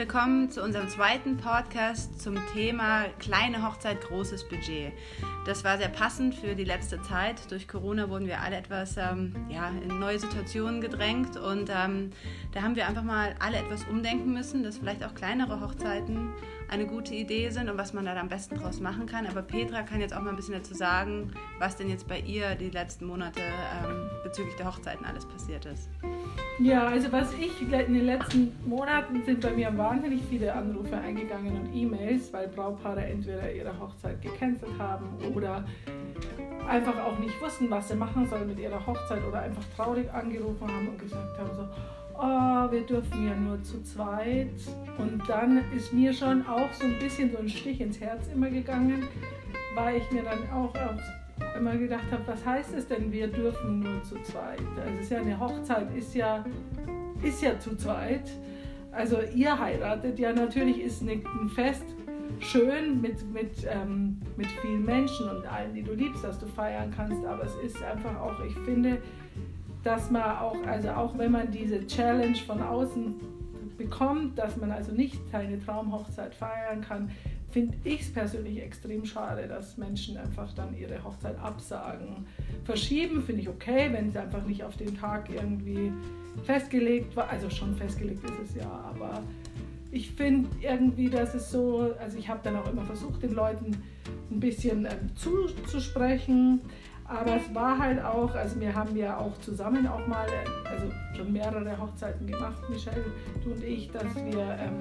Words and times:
willkommen 0.00 0.50
zu 0.50 0.62
unserem 0.62 0.88
zweiten 0.88 1.36
Podcast 1.36 2.22
zum 2.22 2.34
Thema 2.54 3.04
kleine 3.18 3.62
Hochzeit, 3.62 4.00
großes 4.00 4.48
Budget. 4.48 4.94
Das 5.46 5.64
war 5.64 5.78
sehr 5.78 5.88
passend 5.88 6.34
für 6.34 6.54
die 6.54 6.64
letzte 6.64 7.00
Zeit. 7.00 7.50
Durch 7.50 7.66
Corona 7.66 8.10
wurden 8.10 8.26
wir 8.26 8.42
alle 8.42 8.56
etwas 8.56 8.96
ähm, 8.98 9.34
ja, 9.48 9.68
in 9.68 9.98
neue 9.98 10.18
Situationen 10.18 10.82
gedrängt 10.82 11.38
und 11.38 11.70
ähm, 11.70 12.10
da 12.52 12.62
haben 12.62 12.76
wir 12.76 12.86
einfach 12.86 13.02
mal 13.02 13.34
alle 13.38 13.56
etwas 13.56 13.84
umdenken 13.84 14.34
müssen, 14.34 14.62
dass 14.62 14.78
vielleicht 14.78 15.02
auch 15.02 15.14
kleinere 15.14 15.60
Hochzeiten 15.60 16.34
eine 16.70 16.86
gute 16.86 17.14
Idee 17.14 17.48
sind 17.50 17.68
und 17.68 17.78
was 17.78 17.94
man 17.94 18.04
da 18.04 18.14
am 18.16 18.28
besten 18.28 18.56
draus 18.56 18.80
machen 18.80 19.06
kann. 19.06 19.26
Aber 19.26 19.42
Petra 19.42 19.82
kann 19.82 20.00
jetzt 20.00 20.14
auch 20.14 20.20
mal 20.20 20.30
ein 20.30 20.36
bisschen 20.36 20.54
dazu 20.54 20.74
sagen, 20.74 21.32
was 21.58 21.76
denn 21.76 21.88
jetzt 21.88 22.06
bei 22.06 22.20
ihr 22.20 22.54
die 22.54 22.70
letzten 22.70 23.06
Monate 23.06 23.40
ähm, 23.40 24.10
bezüglich 24.22 24.54
der 24.56 24.66
Hochzeiten 24.66 25.04
alles 25.06 25.26
passiert 25.26 25.64
ist. 25.64 25.88
Ja, 26.60 26.86
also 26.86 27.10
was 27.10 27.32
ich 27.34 27.62
in 27.62 27.70
den 27.70 28.04
letzten 28.04 28.52
Monaten 28.66 29.22
sind 29.24 29.40
bei 29.40 29.50
mir 29.50 29.76
wahnsinnig 29.76 30.20
viele 30.28 30.52
Anrufe 30.52 30.96
eingegangen 30.96 31.58
und 31.58 31.74
E-Mails, 31.74 32.32
weil 32.32 32.48
Braupaare 32.48 33.04
entweder 33.04 33.50
ihre 33.50 33.78
Hochzeit 33.80 34.20
gecancelt 34.20 34.78
haben 34.78 35.06
oder 35.34 35.39
einfach 36.68 36.98
auch 37.04 37.18
nicht 37.18 37.40
wussten, 37.40 37.70
was 37.70 37.88
sie 37.88 37.96
machen 37.96 38.26
sollen 38.28 38.46
mit 38.46 38.58
ihrer 38.58 38.84
Hochzeit 38.86 39.22
oder 39.26 39.40
einfach 39.40 39.64
traurig 39.76 40.12
angerufen 40.12 40.68
haben 40.68 40.88
und 40.88 40.98
gesagt 40.98 41.38
haben 41.38 41.50
so, 41.54 41.68
oh, 42.14 42.70
wir 42.70 42.82
dürfen 42.86 43.26
ja 43.26 43.34
nur 43.34 43.62
zu 43.62 43.82
zweit. 43.82 44.54
Und 44.98 45.22
dann 45.28 45.62
ist 45.74 45.92
mir 45.92 46.12
schon 46.12 46.46
auch 46.46 46.72
so 46.72 46.84
ein 46.84 46.98
bisschen 46.98 47.32
so 47.32 47.38
ein 47.38 47.48
Stich 47.48 47.80
ins 47.80 48.00
Herz 48.00 48.28
immer 48.32 48.50
gegangen, 48.50 49.04
weil 49.74 49.96
ich 49.96 50.10
mir 50.12 50.22
dann 50.22 50.50
auch 50.50 50.72
immer 51.56 51.76
gedacht 51.76 52.10
habe, 52.12 52.22
was 52.26 52.44
heißt 52.44 52.74
es 52.74 52.86
denn, 52.86 53.10
wir 53.10 53.28
dürfen 53.28 53.80
nur 53.80 54.02
zu 54.04 54.16
zweit? 54.22 54.60
Also 54.76 54.94
es 54.96 55.00
ist 55.02 55.10
ja 55.10 55.20
eine 55.20 55.40
Hochzeit, 55.40 55.96
ist 55.96 56.14
ja, 56.14 56.44
ist 57.22 57.42
ja 57.42 57.58
zu 57.58 57.76
zweit. 57.76 58.30
Also 58.92 59.18
ihr 59.34 59.58
heiratet 59.58 60.18
ja 60.18 60.32
natürlich, 60.32 60.80
ist 60.80 61.02
ein 61.02 61.22
Fest 61.54 61.84
schön 62.38 63.00
mit, 63.00 63.30
mit, 63.32 63.66
ähm, 63.68 64.20
mit 64.36 64.46
vielen 64.62 64.84
Menschen 64.84 65.28
und 65.28 65.46
allen, 65.46 65.74
die 65.74 65.82
du 65.82 65.92
liebst, 65.92 66.24
dass 66.24 66.38
du 66.38 66.46
feiern 66.46 66.92
kannst, 66.94 67.24
aber 67.24 67.44
es 67.44 67.54
ist 67.56 67.82
einfach 67.82 68.18
auch, 68.20 68.42
ich 68.44 68.54
finde, 68.64 68.98
dass 69.82 70.10
man 70.10 70.22
auch, 70.38 70.56
also 70.66 70.90
auch 70.90 71.16
wenn 71.18 71.32
man 71.32 71.50
diese 71.50 71.86
Challenge 71.86 72.36
von 72.36 72.62
außen 72.62 73.14
bekommt, 73.78 74.38
dass 74.38 74.56
man 74.56 74.70
also 74.70 74.92
nicht 74.92 75.18
seine 75.32 75.58
Traumhochzeit 75.58 76.34
feiern 76.34 76.82
kann, 76.82 77.10
finde 77.50 77.76
ich 77.84 78.02
es 78.02 78.12
persönlich 78.12 78.62
extrem 78.62 79.04
schade, 79.04 79.48
dass 79.48 79.76
Menschen 79.76 80.16
einfach 80.16 80.52
dann 80.52 80.76
ihre 80.76 81.02
Hochzeit 81.02 81.38
absagen. 81.38 82.26
Verschieben 82.64 83.22
finde 83.22 83.42
ich 83.42 83.48
okay, 83.48 83.88
wenn 83.90 84.08
es 84.08 84.16
einfach 84.16 84.44
nicht 84.44 84.62
auf 84.62 84.76
den 84.76 84.96
Tag 84.96 85.30
irgendwie 85.30 85.92
festgelegt 86.44 87.16
war. 87.16 87.28
Also 87.28 87.50
schon 87.50 87.74
festgelegt 87.74 88.22
ist 88.24 88.50
es 88.50 88.54
ja, 88.54 88.70
aber 88.70 89.22
ich 89.90 90.12
finde 90.12 90.48
irgendwie, 90.60 91.10
dass 91.10 91.34
es 91.34 91.50
so, 91.50 91.94
also 92.00 92.18
ich 92.18 92.28
habe 92.28 92.40
dann 92.42 92.56
auch 92.56 92.70
immer 92.70 92.82
versucht, 92.82 93.22
den 93.22 93.32
Leuten 93.32 93.82
ein 94.30 94.40
bisschen 94.40 94.84
ähm, 94.84 95.14
zuzusprechen. 95.16 96.60
Aber 97.04 97.36
es 97.36 97.52
war 97.52 97.76
halt 97.76 98.00
auch, 98.04 98.32
also 98.36 98.60
wir 98.60 98.72
haben 98.72 98.96
ja 98.96 99.18
auch 99.18 99.36
zusammen 99.38 99.84
auch 99.88 100.06
mal, 100.06 100.28
also 100.64 100.86
schon 101.16 101.32
mehrere 101.32 101.76
Hochzeiten 101.76 102.24
gemacht, 102.24 102.62
Michelle, 102.68 103.04
du 103.42 103.50
und 103.50 103.64
ich, 103.64 103.90
dass 103.90 104.14
wir, 104.14 104.56
ähm, 104.60 104.78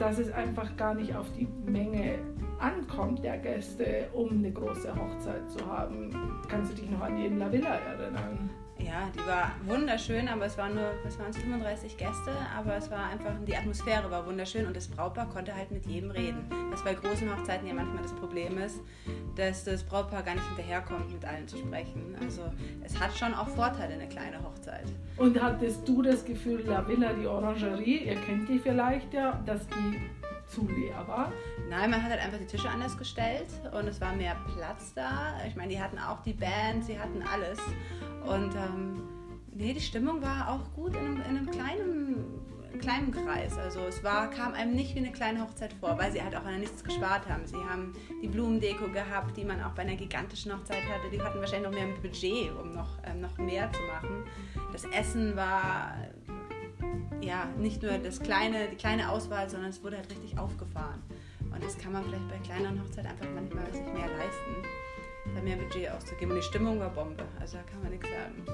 dass 0.00 0.18
es 0.18 0.32
einfach 0.32 0.76
gar 0.76 0.94
nicht 0.94 1.14
auf 1.14 1.26
die 1.38 1.46
Menge 1.70 2.18
ankommt 2.58 3.22
der 3.22 3.38
Gäste, 3.38 4.08
um 4.12 4.30
eine 4.30 4.50
große 4.50 4.92
Hochzeit 4.92 5.48
zu 5.48 5.64
haben. 5.64 6.10
Kannst 6.48 6.72
du 6.72 6.82
dich 6.82 6.90
noch 6.90 7.02
an 7.02 7.16
die 7.16 7.26
in 7.26 7.38
La 7.38 7.52
Villa 7.52 7.76
erinnern? 7.76 8.50
Ja, 8.88 9.10
die 9.14 9.26
war 9.26 9.52
wunderschön, 9.66 10.28
aber 10.28 10.46
es 10.46 10.56
waren 10.56 10.74
nur, 10.74 10.92
was 11.04 11.18
waren 11.18 11.28
es, 11.28 11.36
35 11.36 11.98
Gäste, 11.98 12.32
aber 12.56 12.76
es 12.76 12.90
war 12.90 13.10
einfach, 13.10 13.32
die 13.46 13.54
Atmosphäre 13.54 14.10
war 14.10 14.24
wunderschön 14.24 14.66
und 14.66 14.74
das 14.74 14.88
Brautpaar 14.88 15.28
konnte 15.28 15.54
halt 15.54 15.70
mit 15.70 15.84
jedem 15.84 16.10
reden. 16.10 16.46
Was 16.70 16.82
bei 16.82 16.94
großen 16.94 17.30
Hochzeiten 17.30 17.68
ja 17.68 17.74
manchmal 17.74 18.02
das 18.02 18.14
Problem 18.14 18.56
ist, 18.56 18.80
dass 19.36 19.64
das 19.64 19.82
Brautpaar 19.82 20.22
gar 20.22 20.36
nicht 20.36 20.46
hinterherkommt, 20.48 21.12
mit 21.12 21.22
allen 21.22 21.46
zu 21.46 21.58
sprechen. 21.58 22.16
Also 22.22 22.50
es 22.82 22.98
hat 22.98 23.14
schon 23.14 23.34
auch 23.34 23.48
Vorteile, 23.48 23.92
eine 23.92 24.08
kleine 24.08 24.42
Hochzeit. 24.42 24.86
Und 25.18 25.38
hattest 25.38 25.86
du 25.86 26.00
das 26.00 26.24
Gefühl, 26.24 26.64
La 26.66 26.88
Villa, 26.88 27.12
die 27.12 27.26
Orangerie, 27.26 28.06
ihr 28.06 28.16
kennt 28.16 28.48
die 28.48 28.58
vielleicht 28.58 29.12
ja, 29.12 29.38
dass 29.44 29.66
die 29.66 30.00
zu 30.48 30.66
leer 30.66 31.06
war? 31.06 31.32
Nein, 31.68 31.90
man 31.90 32.02
hat 32.02 32.10
halt 32.10 32.22
einfach 32.22 32.38
die 32.38 32.46
Tische 32.46 32.68
anders 32.68 32.96
gestellt 32.96 33.48
und 33.72 33.86
es 33.86 34.00
war 34.00 34.14
mehr 34.14 34.36
Platz 34.56 34.92
da. 34.94 35.34
Ich 35.46 35.56
meine, 35.56 35.70
die 35.70 35.80
hatten 35.80 35.98
auch 35.98 36.22
die 36.22 36.32
Band, 36.32 36.84
sie 36.84 36.98
hatten 36.98 37.22
alles. 37.22 37.58
Und 38.26 38.54
ähm, 38.54 39.02
nee, 39.54 39.72
die 39.72 39.80
Stimmung 39.80 40.22
war 40.22 40.48
auch 40.50 40.74
gut 40.74 40.94
in 40.94 41.04
einem, 41.04 41.16
in 41.16 41.22
einem 41.22 41.50
kleinen, 41.50 42.24
kleinen 42.80 43.10
Kreis. 43.10 43.58
Also 43.58 43.80
es 43.80 44.02
war, 44.02 44.30
kam 44.30 44.54
einem 44.54 44.74
nicht 44.74 44.94
wie 44.94 45.00
eine 45.00 45.12
kleine 45.12 45.42
Hochzeit 45.42 45.72
vor, 45.74 45.98
weil 45.98 46.12
sie 46.12 46.22
halt 46.22 46.34
auch 46.34 46.44
an 46.44 46.60
nichts 46.60 46.82
gespart 46.82 47.28
haben. 47.28 47.46
Sie 47.46 47.56
haben 47.56 47.92
die 48.22 48.28
Blumendeko 48.28 48.88
gehabt, 48.88 49.36
die 49.36 49.44
man 49.44 49.62
auch 49.62 49.72
bei 49.72 49.82
einer 49.82 49.96
gigantischen 49.96 50.52
Hochzeit 50.52 50.82
hatte. 50.84 51.10
Die 51.12 51.20
hatten 51.20 51.38
wahrscheinlich 51.40 51.70
noch 51.70 51.78
mehr 51.78 51.94
Budget, 52.00 52.50
um 52.56 52.72
noch, 52.72 52.98
ähm, 53.04 53.20
noch 53.20 53.36
mehr 53.38 53.70
zu 53.72 53.82
machen. 53.82 54.24
Das 54.72 54.84
Essen 54.84 55.36
war 55.36 55.94
ja, 57.20 57.48
nicht 57.58 57.82
nur 57.82 57.98
das 57.98 58.20
kleine, 58.20 58.68
die 58.70 58.76
kleine 58.76 59.10
Auswahl, 59.10 59.48
sondern 59.48 59.70
es 59.70 59.82
wurde 59.82 59.96
halt 59.96 60.10
richtig 60.10 60.38
aufgefahren. 60.38 61.02
Und 61.52 61.64
das 61.64 61.76
kann 61.78 61.92
man 61.92 62.04
vielleicht 62.04 62.28
bei 62.28 62.38
kleineren 62.38 62.80
Hochzeiten 62.82 63.10
einfach 63.10 63.26
manchmal 63.34 63.66
sich 63.72 63.84
mehr 63.86 64.08
leisten, 64.16 65.34
da 65.34 65.42
mehr 65.42 65.56
Budget 65.56 65.90
auszugeben. 65.90 66.32
Und 66.32 66.38
die 66.38 66.46
Stimmung 66.46 66.78
war 66.78 66.90
Bombe, 66.90 67.24
also 67.40 67.56
da 67.56 67.62
kann 67.64 67.82
man 67.82 67.90
nichts 67.90 68.08
sagen. 68.08 68.44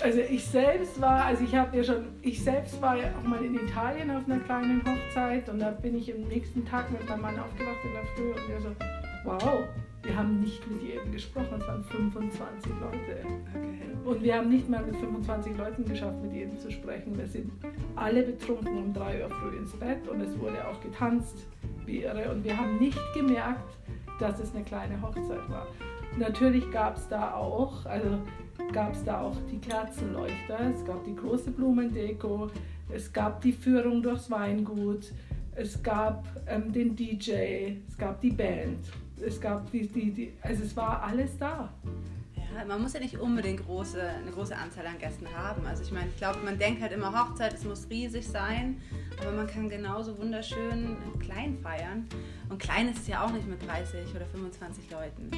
Also 0.00 0.20
ich 0.20 0.44
selbst 0.44 1.00
war, 1.00 1.24
also 1.24 1.42
ich 1.42 1.54
habe 1.54 1.76
ja 1.76 1.82
schon, 1.82 2.06
ich 2.22 2.42
selbst 2.42 2.80
war 2.80 2.96
ja 2.96 3.10
auch 3.18 3.26
mal 3.26 3.44
in 3.44 3.54
Italien 3.54 4.10
auf 4.12 4.24
einer 4.26 4.38
kleinen 4.40 4.80
Hochzeit 4.84 5.48
und 5.48 5.58
da 5.58 5.70
bin 5.70 5.96
ich 5.96 6.14
am 6.14 6.20
nächsten 6.22 6.64
Tag 6.64 6.90
mit 6.92 7.08
meinem 7.08 7.22
Mann 7.22 7.38
aufgewacht 7.38 7.78
in 7.84 7.92
der 7.92 8.04
Früh 8.14 8.30
und 8.30 8.48
wir 8.48 8.60
so, 8.60 8.76
wow, 9.24 9.64
wir 10.08 10.16
haben 10.16 10.40
nicht 10.40 10.66
mit 10.70 10.82
jedem 10.82 11.12
gesprochen, 11.12 11.60
es 11.60 11.68
waren 11.68 11.84
25 11.84 12.72
Leute. 12.80 13.20
Okay. 13.50 13.68
Und 14.06 14.22
wir 14.22 14.36
haben 14.36 14.48
nicht 14.48 14.66
mal 14.68 14.82
mit 14.82 14.96
25 14.96 15.56
Leuten 15.58 15.84
geschafft, 15.84 16.22
mit 16.22 16.32
jedem 16.32 16.58
zu 16.58 16.70
sprechen. 16.70 17.16
Wir 17.18 17.26
sind 17.26 17.52
alle 17.94 18.22
betrunken 18.22 18.74
um 18.78 18.94
3 18.94 19.22
Uhr 19.22 19.28
früh 19.28 19.58
ins 19.58 19.72
Bett 19.72 20.08
und 20.08 20.22
es 20.22 20.38
wurde 20.38 20.66
auch 20.66 20.80
getanzt 20.80 21.46
wie 21.84 22.04
irre. 22.04 22.32
Und 22.32 22.42
wir 22.42 22.56
haben 22.56 22.78
nicht 22.78 22.98
gemerkt, 23.14 23.76
dass 24.18 24.40
es 24.40 24.54
eine 24.54 24.64
kleine 24.64 25.00
Hochzeit 25.02 25.46
war. 25.50 25.66
Natürlich 26.16 26.70
gab 26.70 26.96
es 26.96 27.06
da 27.08 27.34
auch, 27.34 27.84
also 27.84 28.18
gab 28.72 28.94
es 28.94 29.04
da 29.04 29.20
auch 29.20 29.36
die 29.52 29.58
Kerzenleuchter, 29.58 30.70
es 30.74 30.84
gab 30.86 31.04
die 31.04 31.14
große 31.14 31.50
Blumendeko, 31.50 32.48
es 32.90 33.12
gab 33.12 33.42
die 33.42 33.52
Führung 33.52 34.02
durchs 34.02 34.30
Weingut, 34.30 35.12
es 35.54 35.82
gab 35.82 36.24
ähm, 36.46 36.72
den 36.72 36.96
DJ, 36.96 37.74
es 37.86 37.98
gab 37.98 38.22
die 38.22 38.30
Band 38.30 38.78
es 39.24 39.40
gab 39.40 39.70
die, 39.70 39.86
die, 39.86 40.10
die, 40.10 40.32
also 40.42 40.62
es 40.62 40.76
war 40.76 41.02
alles 41.02 41.36
da. 41.38 41.72
Man 42.66 42.82
muss 42.82 42.94
ja 42.94 43.00
nicht 43.00 43.18
unbedingt 43.18 43.64
große, 43.64 44.00
eine 44.00 44.30
große 44.30 44.56
Anzahl 44.56 44.86
an 44.86 44.98
Gästen 44.98 45.26
haben. 45.36 45.66
Also 45.66 45.82
ich 45.82 45.92
meine, 45.92 46.08
ich 46.08 46.16
glaube, 46.16 46.38
man 46.44 46.58
denkt 46.58 46.80
halt 46.80 46.92
immer 46.92 47.12
Hochzeit, 47.12 47.52
es 47.52 47.64
muss 47.64 47.88
riesig 47.90 48.26
sein, 48.26 48.80
aber 49.20 49.32
man 49.32 49.46
kann 49.46 49.68
genauso 49.68 50.18
wunderschön 50.18 50.96
klein 51.20 51.58
feiern. 51.62 52.08
Und 52.48 52.58
klein 52.58 52.88
ist 52.88 53.02
es 53.02 53.08
ja 53.08 53.24
auch 53.24 53.30
nicht 53.30 53.46
mit 53.46 53.64
30 53.66 54.14
oder 54.14 54.24
25 54.26 54.90
Leuten. 54.90 55.30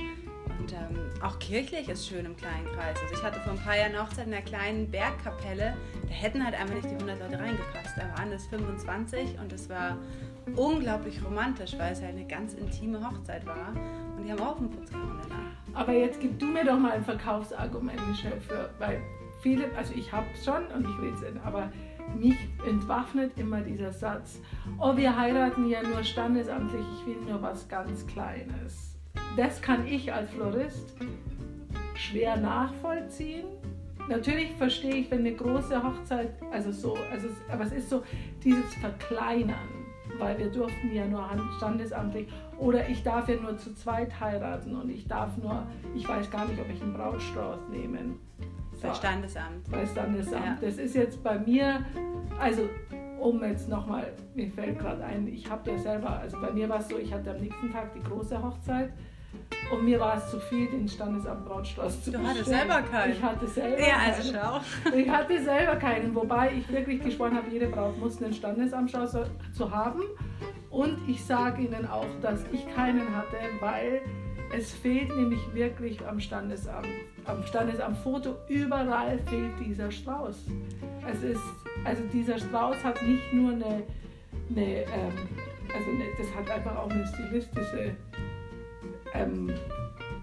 Und 0.59 0.73
ähm, 0.73 1.11
auch 1.23 1.39
kirchlich 1.41 1.89
ist 1.89 2.07
schön 2.07 2.25
im 2.25 2.37
kleinen 2.37 2.67
Kreis. 2.67 2.97
Also 3.03 3.15
ich 3.15 3.23
hatte 3.23 3.41
vor 3.41 3.53
ein 3.53 3.59
paar 3.59 3.77
Jahren 3.77 4.01
Hochzeit 4.01 4.27
in 4.27 4.33
einer 4.33 4.43
kleinen 4.43 4.91
Bergkapelle, 4.91 5.75
da 6.03 6.15
hätten 6.15 6.45
halt 6.45 6.55
einfach 6.55 6.75
nicht 6.75 6.91
die 6.91 6.95
100 6.95 7.19
Leute 7.19 7.39
reingepasst. 7.39 7.97
Da 7.97 8.19
waren 8.19 8.31
es 8.33 8.47
25 8.47 9.39
und 9.41 9.53
es 9.53 9.69
war 9.69 9.99
unglaublich 10.57 11.25
romantisch, 11.25 11.77
weil 11.79 11.93
es 11.93 12.03
halt 12.03 12.17
eine 12.17 12.27
ganz 12.27 12.55
intime 12.55 13.01
Hochzeit 13.05 13.47
war. 13.47 13.73
Und 14.17 14.25
die 14.25 14.33
haben 14.33 14.41
auch 14.41 14.59
einen 14.59 14.71
Putz 14.71 14.91
gehauen 14.91 15.19
danach. 15.23 15.83
Aber 15.83 15.93
jetzt 15.93 16.21
gib 16.21 16.39
du 16.39 16.47
mir 16.47 16.65
doch 16.65 16.79
mal 16.79 16.93
ein 16.93 17.05
Verkaufsargument, 17.05 17.99
Michelle, 18.09 18.41
für, 18.41 18.71
weil 18.79 19.01
viele, 19.41 19.65
also 19.77 19.95
ich 19.95 20.13
habe 20.13 20.27
schon 20.45 20.67
und 20.75 20.89
ich 20.89 21.01
will 21.01 21.13
es 21.15 21.45
aber 21.45 21.71
mich 22.19 22.37
entwaffnet 22.67 23.33
immer 23.37 23.61
dieser 23.61 23.93
Satz, 23.93 24.41
oh, 24.79 24.97
wir 24.97 25.17
heiraten 25.17 25.69
ja 25.69 25.83
nur 25.83 26.03
standesamtlich, 26.03 26.85
ich 26.99 27.07
will 27.07 27.23
nur 27.29 27.41
was 27.41 27.69
ganz 27.69 28.07
Kleines. 28.07 28.97
Das 29.37 29.63
kann 29.63 29.87
ich 29.87 30.13
als 30.13 30.31
Florist 30.31 30.95
schwer 31.95 32.37
nachvollziehen. 32.37 33.47
Natürlich 34.09 34.51
verstehe 34.59 34.97
ich, 34.97 35.11
wenn 35.11 35.21
eine 35.21 35.35
große 35.35 35.81
Hochzeit, 35.83 36.31
also 36.51 36.73
so, 36.73 36.97
also, 37.13 37.29
aber 37.49 37.65
es 37.65 37.73
ist 37.73 37.91
so 37.91 38.03
dieses 38.43 38.75
Verkleinern 38.75 39.80
weil 40.19 40.39
wir 40.39 40.51
durften 40.51 40.93
ja 40.93 41.07
nur 41.07 41.29
standesamtlich 41.57 42.29
oder 42.59 42.89
ich 42.89 43.03
darf 43.03 43.29
ja 43.29 43.37
nur 43.37 43.57
zu 43.57 43.75
zweit 43.75 44.19
heiraten 44.21 44.77
und 44.77 44.91
ich 44.91 45.07
darf 45.07 45.37
nur, 45.37 45.67
ich 45.95 46.09
weiß 46.09 46.31
gar 46.31 46.47
nicht, 46.47 46.61
ob 46.61 46.69
ich 46.69 46.83
einen 46.83 46.95
Brautstrauß 46.95 47.69
nehmen. 47.71 48.19
So, 48.73 48.89
bei 48.89 48.95
Standesamt. 48.95 49.71
Bei 49.71 49.87
Standesamt. 49.87 50.45
Ja. 50.45 50.59
Das 50.61 50.77
ist 50.79 50.95
jetzt 50.95 51.23
bei 51.23 51.39
mir, 51.39 51.85
also 52.39 52.69
um 53.21 53.43
jetzt 53.45 53.69
nochmal, 53.69 54.13
mir 54.35 54.51
fällt 54.51 54.79
gerade 54.79 55.05
ein, 55.05 55.27
ich 55.29 55.49
habe 55.51 55.71
ja 55.71 55.79
selber, 55.79 56.19
also 56.19 56.41
bei 56.41 56.51
mir 56.51 56.69
war 56.69 56.81
es 56.81 56.89
so, 56.89 56.97
ich 56.99 57.13
hatte 57.13 57.33
am 57.33 57.41
nächsten 57.41 57.71
Tag 57.71 57.93
die 57.93 58.03
große 58.03 58.43
Hochzeit 58.43 58.93
Und 59.71 59.85
mir 59.85 60.01
war 60.01 60.17
es 60.17 60.31
zu 60.31 60.41
viel, 60.41 60.67
den 60.69 60.89
Standesamt 60.89 61.45
Brautschloss 61.47 62.03
zu 62.03 62.11
Du 62.11 62.19
bestellen. 62.19 62.29
hattest 62.37 62.49
selber 62.51 62.83
keinen. 62.83 63.13
Ich 63.13 63.23
hatte 63.23 63.47
selber 63.47 63.79
Ja, 63.81 63.95
also 64.07 64.33
keinen. 64.33 64.43
schau. 64.43 64.97
Ich 64.97 65.09
hatte 65.09 65.43
selber 65.45 65.77
keinen, 65.77 66.15
wobei 66.15 66.53
ich 66.59 66.73
wirklich 66.73 67.01
geschworen 67.03 67.37
habe, 67.37 67.49
jede 67.51 67.69
Braut 67.69 67.97
muss 67.99 68.21
einen 68.23 68.33
Standesamtschau 68.33 69.07
zu- 69.07 69.31
zu 69.53 69.71
haben. 69.71 70.03
Und 70.71 70.99
ich 71.09 71.25
sage 71.25 71.63
Ihnen 71.63 71.87
auch, 71.89 72.07
dass 72.23 72.45
ich 72.53 72.67
keinen 72.75 73.15
hatte, 73.17 73.37
weil 73.61 74.01
es 74.57 74.73
fehlt 74.73 75.15
nämlich 75.17 75.41
wirklich 75.55 76.05
am 76.07 76.19
Standesamt, 76.19 76.87
am 77.25 77.45
Standesamtfoto, 77.45 78.37
überall 78.49 79.19
fehlt 79.21 79.53
dieser 79.65 79.91
Strauß. 79.91 80.47
Es 81.13 81.23
ist, 81.23 81.41
also 81.85 82.03
dieser 82.13 82.39
Strauß 82.39 82.83
hat 82.83 83.01
nicht 83.03 83.33
nur 83.33 83.53
eine, 83.53 83.83
eine 84.51 84.67
ähm, 84.83 85.13
also 85.73 85.91
eine, 85.91 86.05
das 86.19 86.35
hat 86.35 86.51
einfach 86.51 86.77
auch 86.77 86.91
eine 86.91 87.07
stilistische 87.07 87.95
ähm, 89.15 89.53